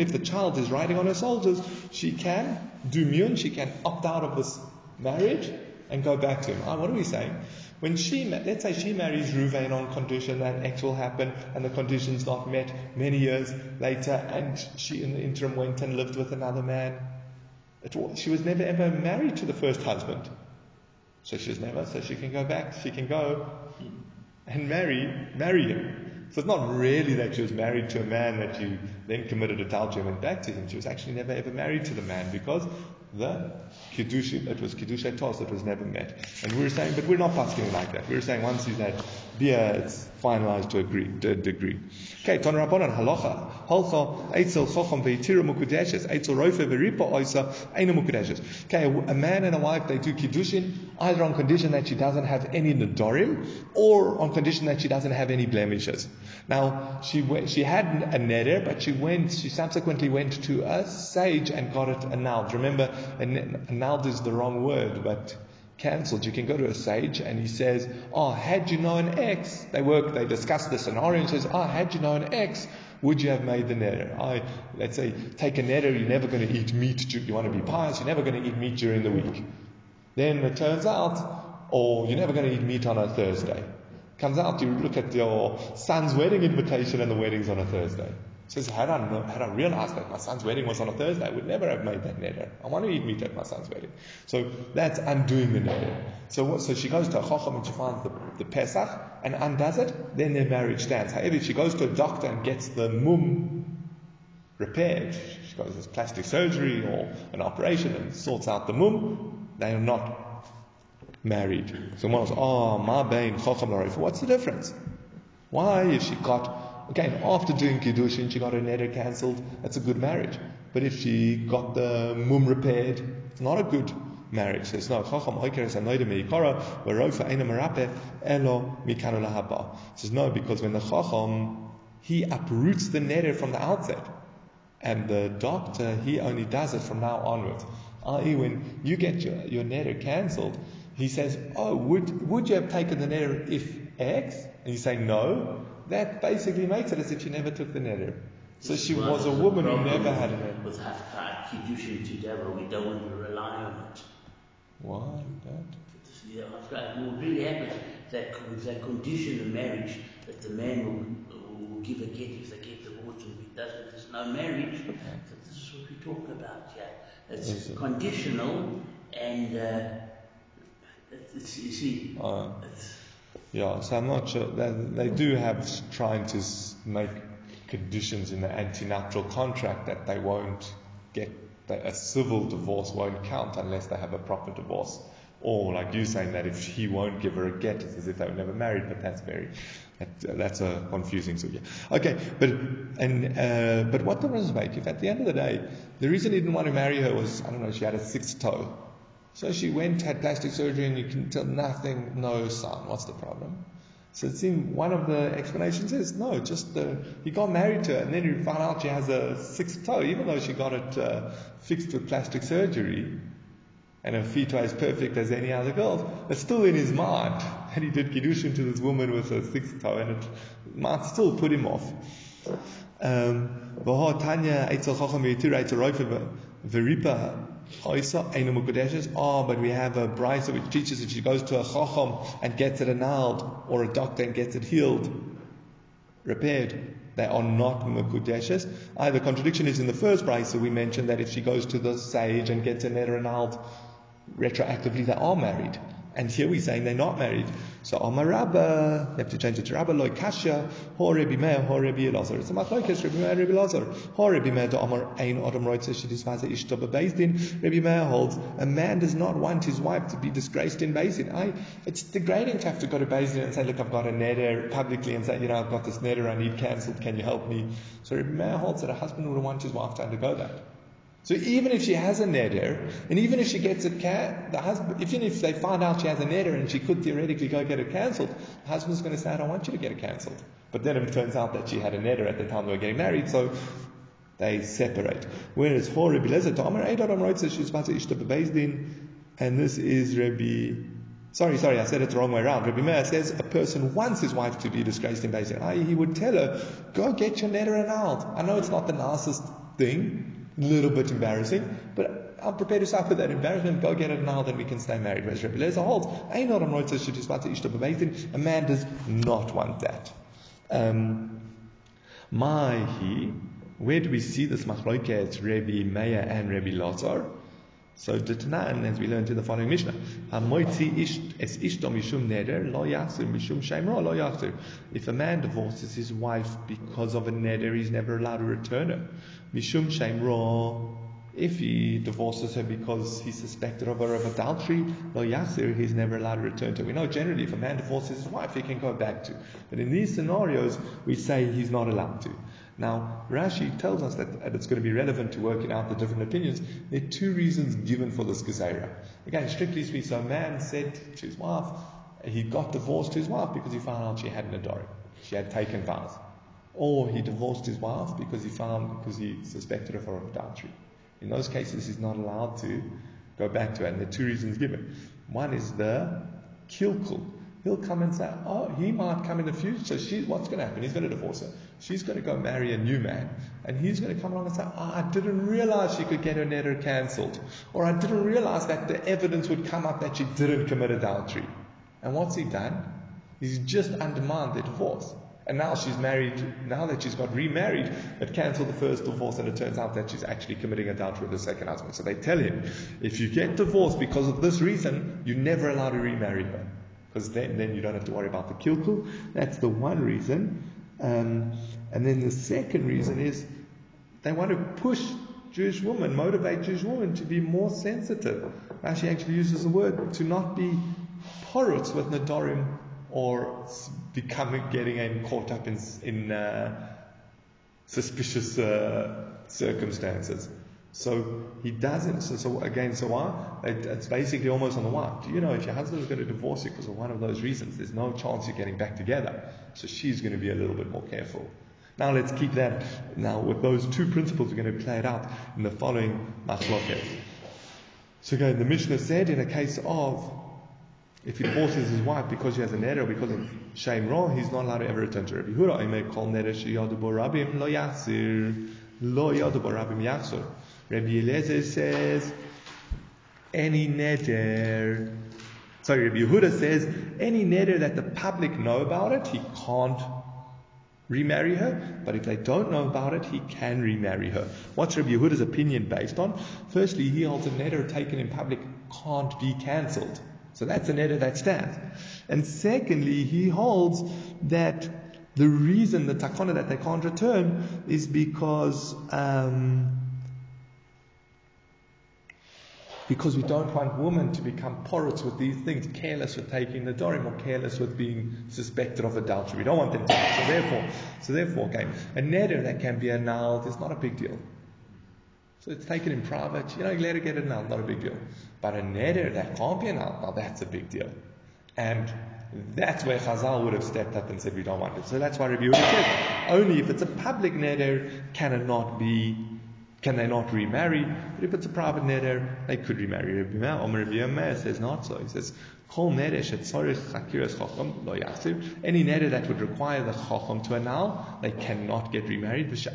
[0.02, 1.62] if the child is riding on her shoulders,
[1.92, 4.60] she can do mi'un, she can opt out of this
[5.00, 5.50] marriage
[5.90, 6.62] and go back to him.
[6.66, 7.36] Ah, what are we saying?
[7.82, 11.70] When she, let's say she marries Ruvain on condition that X will happen and the
[11.72, 16.32] condition's not met many years later and she in the interim went and lived with
[16.32, 17.00] another man.
[17.82, 20.30] It, she was never ever married to the first husband.
[21.24, 23.50] So she's never, so she can go back, she can go
[24.46, 26.28] and marry, marry him.
[26.34, 29.60] So it's not really that she was married to a man that you then committed
[29.60, 30.68] adultery and went back to him.
[30.70, 32.64] She was actually never ever married to the man because
[33.14, 33.52] the
[33.92, 36.18] Kiddush, it was Kiddush Tos, it was never met.
[36.44, 38.08] And we were saying, but we're not asking like that.
[38.08, 39.04] We were saying once he's had
[39.38, 41.80] bia, it's finalized to agree, to a degree.
[42.24, 48.66] Okay, Ton Rabbanan, halacha, halcha, eitzel chocham ve'itira mukudeshes, eitzel roife ve'ripa oisa, eina mukudeshes.
[48.66, 52.26] Okay, a man and a wife, they do Kiddushin, either on condition that she doesn't
[52.26, 56.08] have any nedarim, or on condition that she doesn't have any blemishes.
[56.48, 60.88] Now, she went, she had a neder, but she went, she subsequently went to a
[60.88, 62.54] sage and got it annulled.
[62.54, 65.36] Remember, annulled is the wrong word, but
[65.82, 66.26] cancelled.
[66.26, 69.82] You can go to a sage and he says, Oh, had you known X, they
[69.82, 72.68] work, they discuss the scenario and says, Oh, had you known X,
[73.02, 74.18] would you have made the neder?
[74.20, 74.44] I,
[74.78, 77.66] let's say, take a neder, you're never going to eat meat, you want to be
[77.66, 79.44] pious, you're never going to eat meat during the week.
[80.16, 83.64] Then it turns out, or you're never going to eat meat on a Thursday.
[84.20, 88.12] Comes out, you look at your son's wedding invitation and the wedding's on a Thursday.
[88.52, 88.98] Says, had I,
[89.32, 91.86] had I realized that my son's wedding was on a Thursday, I would never have
[91.86, 92.50] made that neder.
[92.62, 93.94] I want to eat meat at my son's wedding.
[94.26, 95.96] So that's undoing the neder.
[96.28, 98.90] So what, so she goes to a chacham and she finds the, the Pesach
[99.24, 101.14] and undoes it, then their marriage stands.
[101.14, 103.88] However, if she goes to a doctor and gets the mum
[104.58, 105.16] repaired,
[105.50, 109.80] she goes to plastic surgery or an operation and sorts out the mum, they are
[109.80, 110.46] not
[111.24, 111.94] married.
[111.96, 114.74] So one was, oh, ah, ma bain chacham What's the difference?
[115.52, 119.42] Why, if she got Again, after doing Kiddushin, she got her neder cancelled.
[119.62, 120.38] That's a good marriage.
[120.74, 123.00] But if she got the mum repaired,
[123.32, 123.92] it's not a good
[124.32, 124.66] marriage.
[124.68, 125.04] Says no.
[125.04, 127.90] Chacham oikeres anoida meikara merape
[128.24, 128.78] elo.
[129.96, 131.70] Says no, because when the chacham
[132.02, 134.04] he uproots the neder from the outset,
[134.82, 137.64] and the doctor he only does it from now onwards.
[138.06, 140.58] I.e., when you get your, your neder cancelled,
[140.96, 144.98] he says, "Oh, would would you have taken the neder if X?" And you say
[144.98, 148.14] no that basically makes it as if she never took the neder.
[148.60, 150.64] So she was a woman who never had a neder.
[150.64, 154.02] With Haftar Kiddushin together, we don't want to rely on it.
[154.80, 155.78] Why that?
[156.34, 157.74] Yeah, what really happens
[158.12, 162.50] that with that condition of marriage that the man will, will give a get if
[162.52, 164.82] they get divorced and if he doesn't, there's no marriage.
[164.82, 164.96] Okay.
[165.30, 166.84] So this is what we talk about here.
[167.30, 167.76] It's it?
[167.76, 168.82] conditional
[169.14, 169.90] and uh,
[171.36, 172.96] it's, you see, uh, it's,
[173.52, 174.48] yeah, so I'm not sure.
[174.48, 176.42] They, they do have trying to
[176.86, 177.10] make
[177.68, 180.74] conditions in the antenuptial contract that they won't
[181.14, 181.30] get,
[181.70, 185.00] a civil divorce won't count unless they have a proper divorce.
[185.42, 188.18] Or like you saying that if he won't give her a get, it's as if
[188.18, 189.50] they were never married, but that's very,
[189.98, 191.60] that, that's a confusing so yeah.
[191.92, 192.50] Okay, but
[193.00, 195.68] and uh, but what difference make if at the end of the day
[196.00, 198.04] the reason he didn't want to marry her was I don't know she had a
[198.04, 198.72] sixth toe,
[199.34, 202.88] so she went, had plastic surgery, and you can tell nothing, no son.
[202.88, 203.66] What's the problem?
[204.14, 207.94] So it seemed one of the explanations is no, just the, he got married to
[207.94, 210.74] her, and then he found out she has a sixth toe, even though she got
[210.74, 213.20] it uh, fixed with plastic surgery,
[214.04, 216.02] and her feet are as perfect as any other girl's.
[216.30, 217.40] It's still in his mind
[217.74, 220.30] that he did kiddushin to this woman with a sixth toe, and it
[220.76, 221.90] might still put him off.
[223.00, 223.72] Um,
[227.86, 232.58] Oh, but we have a brisa which teaches if she goes to a chacham and
[232.58, 235.10] gets it annulled, or a doctor and gets it healed,
[236.24, 238.72] repaired, they are not mekudeshes.
[238.98, 241.80] Uh, the contradiction is in the first so we mentioned that if she goes to
[241.80, 243.58] the sage and gets neder annulled
[244.38, 245.78] retroactively, they are married.
[246.14, 247.46] And here we're saying they're not married.
[247.84, 251.62] So Amar Rabba, you have to change it to Rabba, Loi Kasha, Ho Rebbe Meir,
[251.62, 252.38] Ho Rebbe Elazar.
[252.38, 253.86] It's a machlokes, Rebbe Meir, Rebbe Elazar.
[254.16, 257.64] Ho Rebbe Meir, to Amar Ein Adam Reutzer, Shedisvaze Ishto Bebezdin.
[257.64, 261.16] Rebbe Meir holds, a man does not want his wife to be disgraced in Beis
[261.16, 261.32] Din.
[261.34, 261.54] I,
[261.86, 264.12] it's degrading to have to go to Beis Din and say, look, I've got a
[264.12, 267.24] neder publicly and say, you know, I've got this neder, I need cancelled, can you
[267.24, 267.70] help me?
[268.04, 270.71] So Rebbe Meir holds that a husband would want his wife to undergo that.
[271.24, 274.60] So even if she has a neder, and even if she gets it, ca- the
[274.60, 277.64] husband, even if they find out she has a neder and she could theoretically go
[277.64, 278.30] get it cancelled,
[278.64, 280.42] the husband's going to say, I don't want you to get it cancelled.
[280.72, 282.78] But then it turns out that she had a neder at the time they were
[282.78, 283.52] getting married, so
[284.40, 285.26] they separate.
[285.54, 288.92] Whereas for Rabbi Lezer, Tomer Eidodam wrote she's about to ishta bebezdin,
[289.38, 290.88] and this is Rabbi.
[291.34, 292.66] Sorry, sorry, I said it the wrong way around.
[292.66, 295.34] Rabbi Meir says a person wants his wife to be disgraced in.
[295.36, 296.62] I.e., he would tell her,
[296.94, 298.26] go get your neder annulled.
[298.36, 299.44] I know it's not the nicest
[299.78, 303.82] thing, little bit embarrassing, but I'm prepared to suffer that embarrassment.
[303.82, 305.26] Go get it now, then we can stay married.
[305.26, 306.08] Whereas Rebbe Lezer holds,
[308.34, 310.12] a man does not want that.
[310.70, 311.42] Um,
[312.32, 313.34] my he,
[313.78, 317.26] where do we see this machloket Rebbe Meir and Rabbi Lazar?
[317.96, 319.94] So Ditnan, as we learned in the following Mishnah.
[324.94, 328.90] If a man divorces his wife because of a neder, he's never allowed to return
[328.90, 329.08] her.
[329.54, 330.98] Mishum shemra.
[331.34, 334.84] If he divorces her because he's suspected of her of adultery,
[335.14, 336.88] lo yachzir, he's never allowed to return to her.
[336.88, 339.36] We know generally if a man divorces his wife, he can go back to.
[339.70, 342.32] But in these scenarios, we say he's not allowed to.
[342.78, 345.96] Now, Rashi tells us that, and it's going to be relevant to working out the
[345.96, 346.62] different opinions.
[346.90, 348.90] There are two reasons given for this gezerah.
[349.26, 351.66] Again, strictly speaking, so a man said to his wife,
[352.26, 354.86] he got divorced to his wife because he found out she had an adori.
[355.24, 356.12] She had taken vows.
[356.74, 360.72] Or he divorced his wife because he found, because he suspected her of adultery.
[361.22, 362.82] In those cases, he's not allowed to
[363.38, 363.88] go back to her.
[363.88, 364.96] And there are two reasons given.
[365.28, 366.24] One is the
[366.70, 367.26] kilkul.
[367.64, 369.84] He'll come and say, oh, he might come in the future.
[369.86, 370.82] So she, what's going to happen?
[370.82, 371.52] He's going to divorce her.
[371.80, 373.30] She's going to go marry a new man.
[373.66, 376.38] And he's going to come along and say, oh, I didn't realize she could get
[376.38, 377.40] her neder cancelled.
[377.74, 381.46] Or I didn't realize that the evidence would come up that she didn't commit adultery.
[382.02, 382.84] And what's he done?
[383.40, 385.14] He's just undermined their divorce.
[385.52, 387.92] And now she's married, now that she's got remarried,
[388.22, 391.32] it cancelled the first divorce and it turns out that she's actually committing adultery with
[391.32, 391.94] the second husband.
[391.94, 392.64] So they tell him,
[393.02, 396.66] if you get divorced because of this reason, you're never allowed to remarry her
[397.08, 399.06] because then, then you don't have to worry about the kilkul.
[399.34, 400.64] That's the one reason.
[401.02, 401.52] Um,
[401.92, 403.46] and then the second reason is
[404.24, 405.06] they want to push
[405.52, 408.50] Jewish women, motivate Jewish women to be more sensitive.
[408.86, 410.80] Rashi actually uses the word to not be
[411.42, 412.78] porous with Nadorim
[413.10, 413.68] or
[414.14, 416.90] becoming getting caught up in, in uh,
[417.86, 420.50] suspicious uh, circumstances.
[420.94, 422.22] So he doesn't.
[422.22, 423.34] So, so again, so why?
[423.64, 425.22] It, it's basically almost on the one.
[425.24, 427.22] Do you know if your husband is going to divorce you because of one of
[427.22, 429.50] those reasons, there's no chance you're getting back together.
[429.74, 431.50] So she's going to be a little bit more careful.
[431.98, 432.84] Now let's keep that.
[433.16, 437.02] Now with those two principles, we're going to play it out in the following machloket.
[438.22, 440.32] So again, the Mishnah said in a case of
[441.24, 444.52] if he divorces his wife because she has a error, because of shame wrong, he's
[444.52, 445.80] not allowed to ever return to Rabbi Yehuda.
[445.80, 450.44] I may call neder sheyadu rabim lo yachzir lo yadu rabim yachzir.
[450.90, 452.34] Rabbi Eliezer says,
[453.54, 455.16] any neder,
[455.84, 456.88] sorry, Rabbi Yehuda says,
[457.20, 460.02] any neder that the public know about it, he can't
[461.08, 464.50] remarry her, but if they don't know about it, he can remarry her.
[464.74, 466.42] What's Rabbi Yehuda's opinion based on?
[466.70, 468.60] Firstly, he holds a neder taken in public
[469.04, 470.20] can't be cancelled.
[470.62, 471.76] So that's a neder that stands.
[472.30, 474.04] And secondly, he holds
[474.44, 474.88] that
[475.36, 479.98] the reason, the takana that they can't return is because um,
[483.08, 486.94] because we don't want women to become porous with these things, careless with taking the
[486.94, 489.58] dorim or careless with being suspected of adultery.
[489.58, 490.14] We don't want them to.
[490.36, 490.88] So therefore,
[491.22, 494.38] so therefore, okay, a neder that can be annulled is not a big deal.
[495.62, 496.78] So it's taken in private.
[496.78, 498.16] You know, you let her get it annulled, not a big deal.
[498.62, 501.10] But a neder that can't be annulled, now that's a big deal.
[501.78, 502.14] And
[502.76, 505.08] that's where Chazal would have stepped up and said, we don't want it.
[505.08, 509.00] So that's why Rabbi Yehuda said, only if it's a public neder can it not
[509.00, 509.36] be
[510.02, 511.06] can they not remarry?
[511.36, 513.44] But if it's a private neder, they could remarry.
[513.44, 515.20] Rabbi Meir says not so.
[515.20, 515.54] He says,
[515.98, 516.08] Any
[519.04, 522.72] neder that would require the chacham to annul, they cannot get remarried.
[522.72, 522.88] If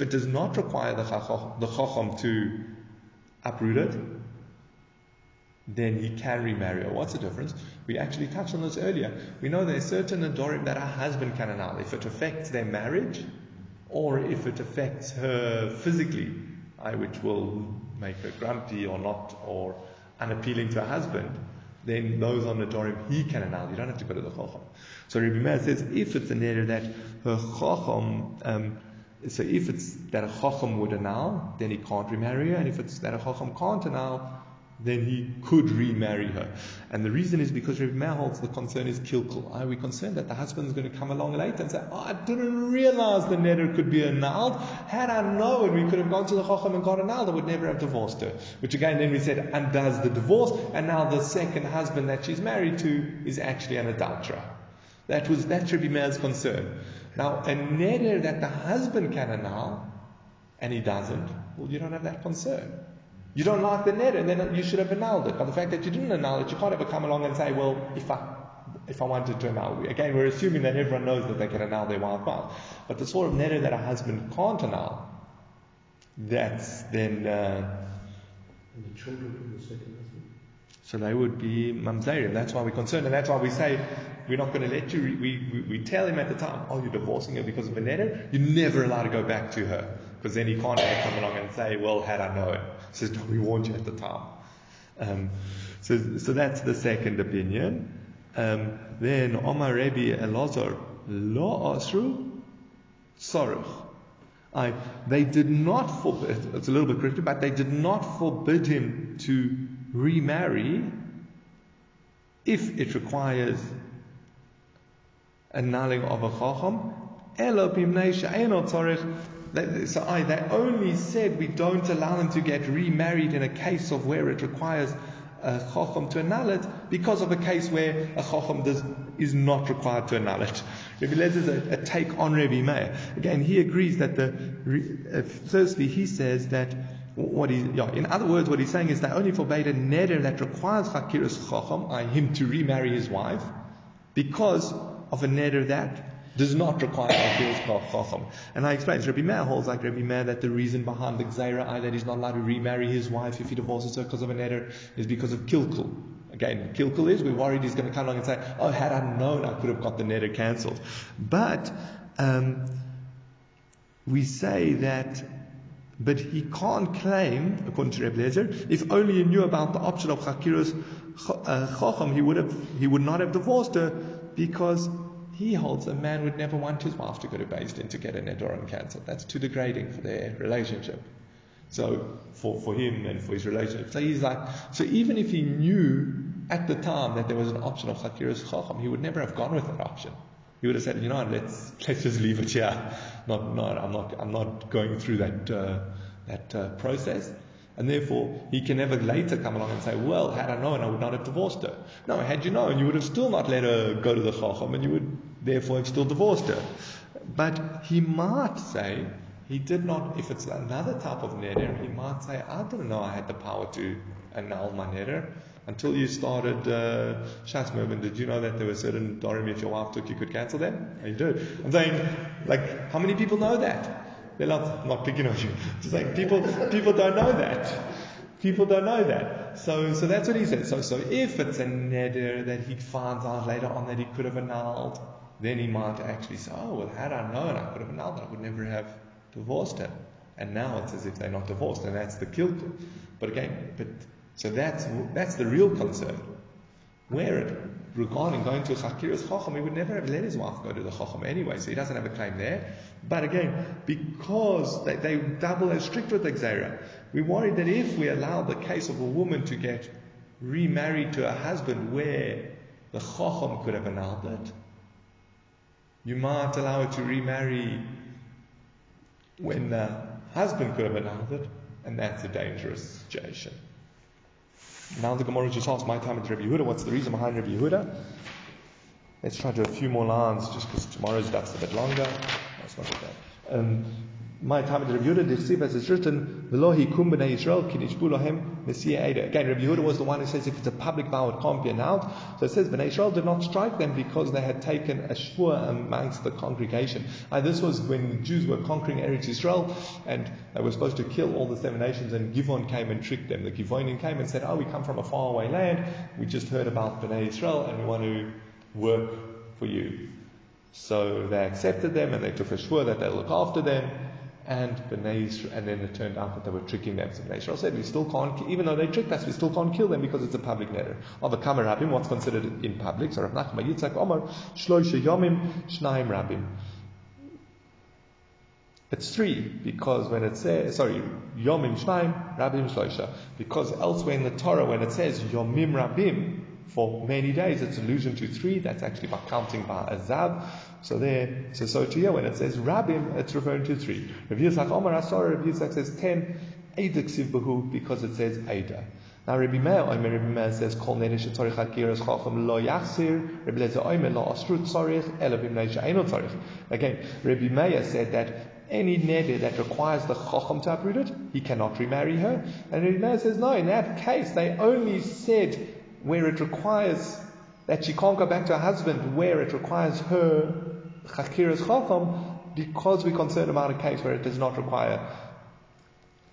[0.00, 2.64] it does not require the chacham, to
[3.44, 3.96] uproot it,
[5.68, 6.84] then he can remarry.
[6.90, 7.54] What's the difference?
[7.86, 9.12] We actually touched on this earlier.
[9.40, 12.64] We know there are certain adorim that a husband can annul if it affects their
[12.64, 13.24] marriage
[13.90, 16.32] or if it affects her physically,
[16.96, 17.64] which will
[18.00, 19.74] make her grumpy or not or
[20.20, 21.30] unappealing to her husband.
[21.84, 23.70] Then those on the adorim he can annul.
[23.70, 24.60] You don't have to go to the chacham.
[25.08, 26.82] So Rabbi Meir says if it's an area that
[27.24, 28.78] her chacham um,
[29.28, 32.78] so if it's that a chacham would annul, then he can't remarry her, and if
[32.78, 34.20] it's that a chacham can't annul,
[34.84, 36.46] then he could remarry her.
[36.90, 39.50] And the reason is because Rabbi Meir holds the concern is kilkul.
[39.54, 42.00] Are we concerned that the husband is going to come along later and say, oh,
[42.00, 44.60] I didn't realize the neder could be annulled.
[44.86, 47.46] Had I known we could have gone to the chacham and got annulled, I would
[47.46, 48.32] never have divorced her.
[48.60, 52.40] Which again, then we said undoes the divorce, and now the second husband that she's
[52.40, 54.42] married to is actually an adulterer.
[55.06, 56.78] That was that Rabbi Meir's concern.
[57.16, 59.86] Now, a neder that the husband can annul,
[60.60, 62.84] and he doesn't, well, you don't have that concern.
[63.34, 65.36] You don't like the neder, and then you should have annulled it.
[65.36, 67.50] But the fact that you didn't annul it, you can't ever come along and say,
[67.52, 68.36] well, if I
[68.86, 71.86] if I wanted to annul, again, we're assuming that everyone knows that they can annul
[71.86, 72.52] their wife out.
[72.86, 75.08] But the sort of neder that a husband can't annul,
[76.16, 77.26] that's then.
[77.26, 77.86] Uh,
[78.76, 80.32] and the children from the second husband.
[80.84, 82.34] So they would be mamzerim.
[82.34, 83.80] That's why we're concerned, and that's why we say
[84.28, 85.00] we're not going to let you.
[85.00, 87.76] Re- we, we, we tell him at the time, oh, you're divorcing her because of
[87.76, 88.32] a neder.
[88.32, 91.52] You're never allowed to go back to her because then he can't come along and
[91.52, 92.56] say, well, had I known.
[92.56, 94.22] He says, no, we warned you at the time.
[94.98, 95.28] Um,
[95.82, 97.92] so, so that's the second opinion.
[98.34, 102.40] Um, then Omar Rebbe Elazar lo asru
[103.18, 103.66] sorrow.
[104.54, 104.72] I,
[105.06, 109.18] they did not forbid, it's a little bit cryptic, but they did not forbid him
[109.24, 109.54] to
[109.92, 110.82] remarry
[112.46, 113.60] if it requires
[115.50, 116.94] annulling of a chacham.
[119.86, 123.92] So I, they only said we don't allow them to get remarried in a case
[123.92, 124.92] of where it requires
[125.42, 128.82] a chacham to annul it because of a case where a chacham does,
[129.18, 130.62] is not required to annul it.
[131.00, 132.96] Rabbi Lezer is a, a, take on Rabbi Meir.
[133.16, 134.28] Again, he agrees that the,
[135.12, 136.74] uh, firstly, he says that
[137.14, 140.20] what he, yeah, in other words, what he's saying is they only forbade a neder
[140.22, 143.42] that requires chakiras chacham, i.e., him to remarry his wife,
[144.14, 144.72] because
[145.12, 148.26] of a neder that does not require chakiras chacham.
[148.54, 151.80] And I explained, Rabbi Meir holds like Rabbi Meir that the reason behind the gzeira,
[151.82, 154.34] that he's not allowed to remarry his wife if he divorces her because of a
[154.34, 155.94] neder, is because of kilkul.
[156.32, 159.16] Again, kilkul is we're worried he's going to come along and say, "Oh, had I
[159.16, 160.80] known, I could have got the neder cancelled."
[161.18, 161.72] But
[162.18, 162.66] um,
[164.06, 165.22] we say that
[166.00, 170.10] but he can't claim, according to Reb Lezer, if only he knew about the option
[170.10, 170.74] of Chakiras
[171.28, 173.90] uh, Chacham, he would have, he would not have divorced her
[174.34, 174.88] because
[175.34, 178.16] he holds a man would never want his wife to go to Din to get
[178.16, 179.00] an Edoran cancer.
[179.04, 181.02] That's too degrading for their relationship.
[181.68, 183.92] So for, for him and for his relationship.
[183.92, 184.38] So he's like,
[184.72, 186.14] so even if he knew
[186.50, 189.34] at the time that there was an option of Chakiras Chacham, he would never have
[189.34, 190.12] gone with that option.
[190.60, 192.92] He would have said, you know, let's let's just leave it here.
[193.26, 195.80] Not, not, I'm not, I'm not going through that uh,
[196.26, 197.30] that uh, process,
[197.76, 200.86] and therefore he can never later come along and say, well, had I known, I
[200.86, 201.76] would not have divorced her.
[202.06, 204.74] No, had you known, you would have still not let her go to the chacham,
[204.74, 206.62] and you would therefore have still divorced her.
[207.36, 209.06] But he might say
[209.48, 210.18] he did not.
[210.18, 213.34] If it's another type of neder, he might say, I didn't know I had the
[213.34, 213.96] power to
[214.34, 215.32] annul my neder.
[215.66, 219.62] Until you started uh, Shas movement, did you know that there were certain Dorim if
[219.62, 220.98] your wife took, you could cancel them?
[221.02, 221.64] And you did.
[221.64, 222.06] I'm saying,
[222.44, 224.03] like, how many people know that?
[224.38, 225.50] They're not, not picking on you.
[225.80, 227.72] Just like people, people don't know that.
[228.40, 229.58] People don't know that.
[229.58, 230.66] So, so that's what he said.
[230.66, 234.24] So, so if it's a neder that he finds out later on that he could
[234.24, 234.98] have annulled,
[235.40, 238.24] then he might actually say, oh, well, had I known I could have annulled I
[238.30, 238.86] would never have
[239.32, 239.90] divorced her.
[240.36, 242.72] And now it's as if they're not divorced, and that's the kilkul.
[243.20, 243.86] But again, but
[244.34, 246.20] so that's, that's the real concern.
[247.08, 247.58] Where it,
[247.94, 250.82] regarding going to a Chakiras Chacham, he would never have let his wife go to
[250.82, 252.74] the Chacham anyway, so he doesn't have a claim there.
[253.08, 256.82] But again, because they, they double as strict with the Xera,
[257.12, 259.88] we worry that if we allow the case of a woman to get
[260.40, 262.50] remarried to a husband where
[262.92, 264.52] the Chacham could have annulled it,
[266.04, 267.80] you might allow her to remarry
[269.38, 269.88] when the
[270.32, 271.48] husband could have annulled it,
[271.84, 273.52] and that's a dangerous situation.
[275.00, 277.48] Now the Gemara just asked my time at Rabbi Yehuda, what's the reason behind Rabbi
[277.48, 277.94] Yehuda?
[279.22, 282.06] Let's try to do a few more lines just because tomorrow's that's a bit longer.
[282.60, 283.58] That's not bad.
[283.58, 283.84] Um,
[284.42, 288.10] my time of Rabbi Yehuda Dichsiv as it's written, Velohi kum b'nei Yisrael ki nishbu
[288.10, 289.24] lohem Messiah.
[289.24, 291.62] Again, Rabbi Yehuda was the one who says if it's a public vow, it can't
[291.62, 292.02] be annulled.
[292.38, 295.68] So it says b'nei Yisrael did not strike them because they had taken a shvur
[295.68, 297.04] amongst the congregation.
[297.30, 299.74] And this was when the Jews were conquering Eretz Yisrael
[300.06, 303.28] and they were supposed to kill all the seven nations and Givon came and tricked
[303.28, 303.44] them.
[303.44, 305.84] The Givonim came and said, oh, we come from a faraway land.
[306.18, 308.32] We just heard about b'nei Yisrael and we want to
[308.74, 309.10] work
[309.58, 310.08] for you.
[310.72, 313.88] So they accepted them and they took a shvur that they'll look after them
[314.46, 317.10] and Bnei Israel, and then it turned out that they were tricking them.
[317.12, 319.74] So Bnei Israel said, we still can't, even though they tricked us, we still can't
[319.74, 320.96] kill them because it's a public matter.
[321.22, 323.12] Of a kamer rabim, what's considered in public?
[323.12, 324.20] So Rav Nachman Yitzchak Omar,
[324.54, 326.44] shloisha yomim, shnaim rabim.
[328.90, 331.02] It's three because when it says, sorry,
[331.38, 333.10] yomim shnaim, rabim shloisha.
[333.38, 338.16] Because elsewhere in the Torah, when it says yomim rabim, for many days, it's allusion
[338.16, 338.58] to three.
[338.58, 340.44] That's actually by counting by a zav.
[340.84, 344.12] So there, so so to here, when it says rabim, it's referring to three.
[344.28, 346.38] Rav Yitzchak Omar Asor, Rav Yitzchak says ten,
[346.76, 348.84] Eidiksiv Bahu, because it says Ada.
[349.26, 353.60] Now Rabbi Meir, Omer Rabbi Meir says, Kol neder shetzorich hakiras chacham lo yachsir, Rabbi
[353.60, 356.38] Lezer Omer lo asrut tzorich, ela b'mnei she'eno tzorich.
[356.68, 358.34] Again, Rabbi Meir said that
[358.68, 362.44] any neder that requires the chacham to uproot it, he cannot remarry her.
[362.70, 365.66] And Rabbi Meir says, no, in that case, they only said
[366.02, 367.18] where it requires
[367.66, 370.73] that she can't go back to her husband, where it requires her
[371.06, 375.00] chakiras chacham, because we're concerned about a case where it does not require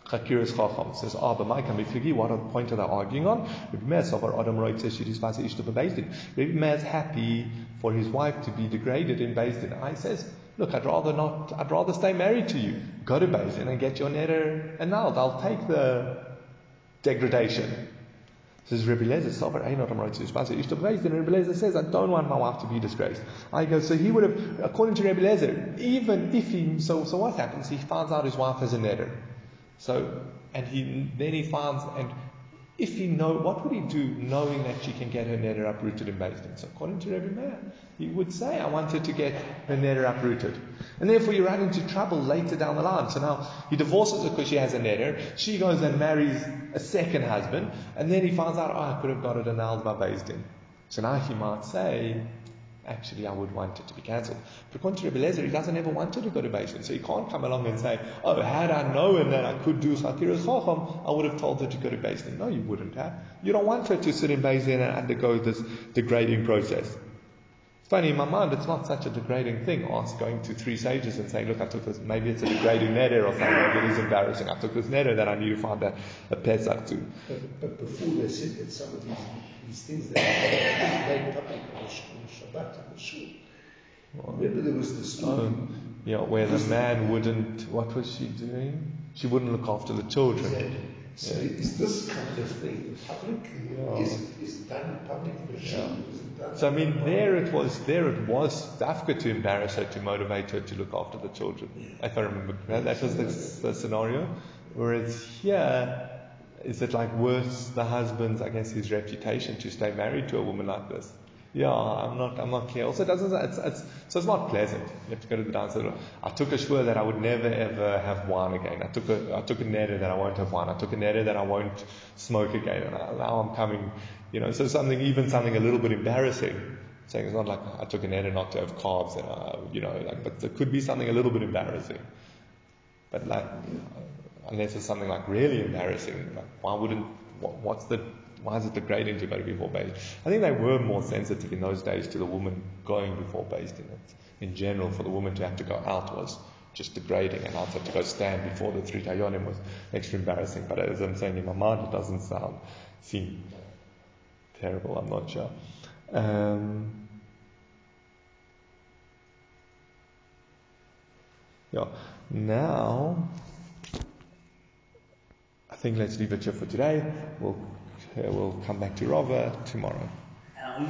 [0.05, 0.93] chakiras chacham.
[0.93, 3.41] Says, ah, but my kamifigi, what point are they arguing on?
[3.73, 6.13] Rabbi Meir savar adam roitze shidis vase ishta bebezdin.
[6.35, 7.47] Rabbi Meir's happy
[7.81, 9.73] for his wife to be degraded in Beis Din.
[9.73, 10.25] I says,
[10.57, 12.81] look, I'd rather not, I'd rather stay married to you.
[13.05, 15.17] Go to Beis Din and get your neder annulled.
[15.17, 16.17] I'll take the
[17.03, 17.87] degradation.
[18.65, 21.03] Says Rabbi Lezer, Sover Einot Amroitz Yishbasa Ishta Beis.
[21.03, 23.21] And Rabbi Lezer says, I don't want my wife to be disgraced.
[23.51, 27.17] I go, so he would have, according to Rabbi Lezer, even if he, so, so
[27.17, 27.67] what happens?
[27.69, 29.09] He finds out his wife has a neder.
[29.77, 30.21] So,
[30.53, 32.11] and he, then he finds, and
[32.81, 36.09] if he know, what would he do knowing that she can get her neder uprooted
[36.09, 36.57] in Din?
[36.57, 37.59] So according to Rabbi Meir,
[37.99, 39.33] he would say, I want her to get
[39.67, 40.59] her neder uprooted.
[40.99, 43.11] And therefore you run into trouble later down the line.
[43.11, 45.21] So now he divorces her because she has a neder.
[45.37, 47.71] She goes and marries a second husband.
[47.95, 50.43] And then he finds out, oh, I could have got it annulled by Din.
[50.89, 52.19] So now he might say,
[52.91, 54.37] actually I would want it to be cancelled.
[54.71, 56.83] But according to Rebbe Lezer, he doesn't ever want to go to Din.
[56.83, 59.95] So he can't come along and say, oh, had I known that I could do
[59.95, 62.37] Chakiras Chacham, I would have told her to go to Din.
[62.37, 63.13] No, you wouldn't have.
[63.43, 65.59] You don't want her to sit in Din and undergo this
[65.93, 66.97] degrading process.
[67.91, 69.83] Funny, in my mind, it's not such a degrading thing.
[69.91, 72.93] Ask going to three sages and saying, look, I took this, maybe it's a degrading
[72.95, 74.47] neder or something, it is embarrassing.
[74.49, 75.93] I took this neder that I need to find a,
[76.29, 76.95] a Pesach to.
[77.27, 79.17] But, but before they said that some of these,
[79.67, 80.23] these things that
[81.09, 81.59] made public
[82.55, 83.27] on Shabbat and Shul.
[84.13, 85.47] Remember there was the story.
[85.47, 88.97] Um, yeah, where the man wouldn't, what was she doing?
[89.13, 90.45] She wouldn't look after the children.
[90.45, 90.77] Exactly.
[91.15, 91.41] So Yeah.
[91.41, 93.39] is this kind of thing public?
[93.77, 93.97] Yeah.
[93.99, 95.33] Is, is done in public?
[95.47, 95.87] The Yeah.
[96.39, 97.79] done So I mean, there it was.
[97.85, 101.69] There it was Dafka to embarrass her to motivate her to look after the children.
[102.01, 102.83] If I remember, correctly.
[102.93, 103.15] that was
[103.61, 104.27] the, the scenario.
[104.73, 106.09] Whereas here,
[106.63, 110.41] is it like worse the husband's, I guess, his reputation to stay married to a
[110.41, 111.11] woman like this?
[111.53, 112.39] Yeah, I'm not.
[112.39, 112.85] I'm not clear.
[112.85, 113.33] Also, it doesn't.
[113.33, 114.87] It's, it's, so it's not pleasant.
[114.87, 115.91] You have to go to the downside.
[116.23, 118.81] I took a shvur that I would never ever have wine again.
[118.81, 119.35] I took a.
[119.35, 120.69] I took a neder that I won't have wine.
[120.69, 121.83] I took a neder that I won't
[122.15, 122.83] smoke again.
[122.83, 123.91] And I, now I'm coming.
[124.31, 126.55] You know, so something even something a little bit embarrassing.
[127.07, 129.81] Saying it's not like I took a neder not to have carbs, and uh, you
[129.81, 131.99] know, like, but there could be something a little bit embarrassing.
[133.11, 133.45] But like,
[134.49, 137.05] unless it's something like really embarrassing, like why wouldn't?
[137.41, 137.99] What, what's the
[138.43, 139.91] why is it degrading to go to before Beis?
[140.25, 143.75] I think they were more sensitive in those days to the woman going before Beis
[143.75, 143.87] Din.
[144.39, 146.39] In general, for the woman to have to go out was
[146.73, 149.57] just degrading, and also to go stand before the three Dayanim was
[149.93, 150.65] extra embarrassing.
[150.67, 152.57] But as I'm saying in my mind, it doesn't sound
[153.01, 153.43] seem
[154.59, 154.97] terrible.
[154.97, 155.49] I'm not sure.
[156.11, 157.07] Um,
[161.71, 161.85] yeah.
[162.29, 163.29] Now,
[165.69, 167.03] I think let's leave it here for today.
[167.39, 167.57] We'll
[168.17, 170.09] Uh, we'll come back to Rava tomorrow.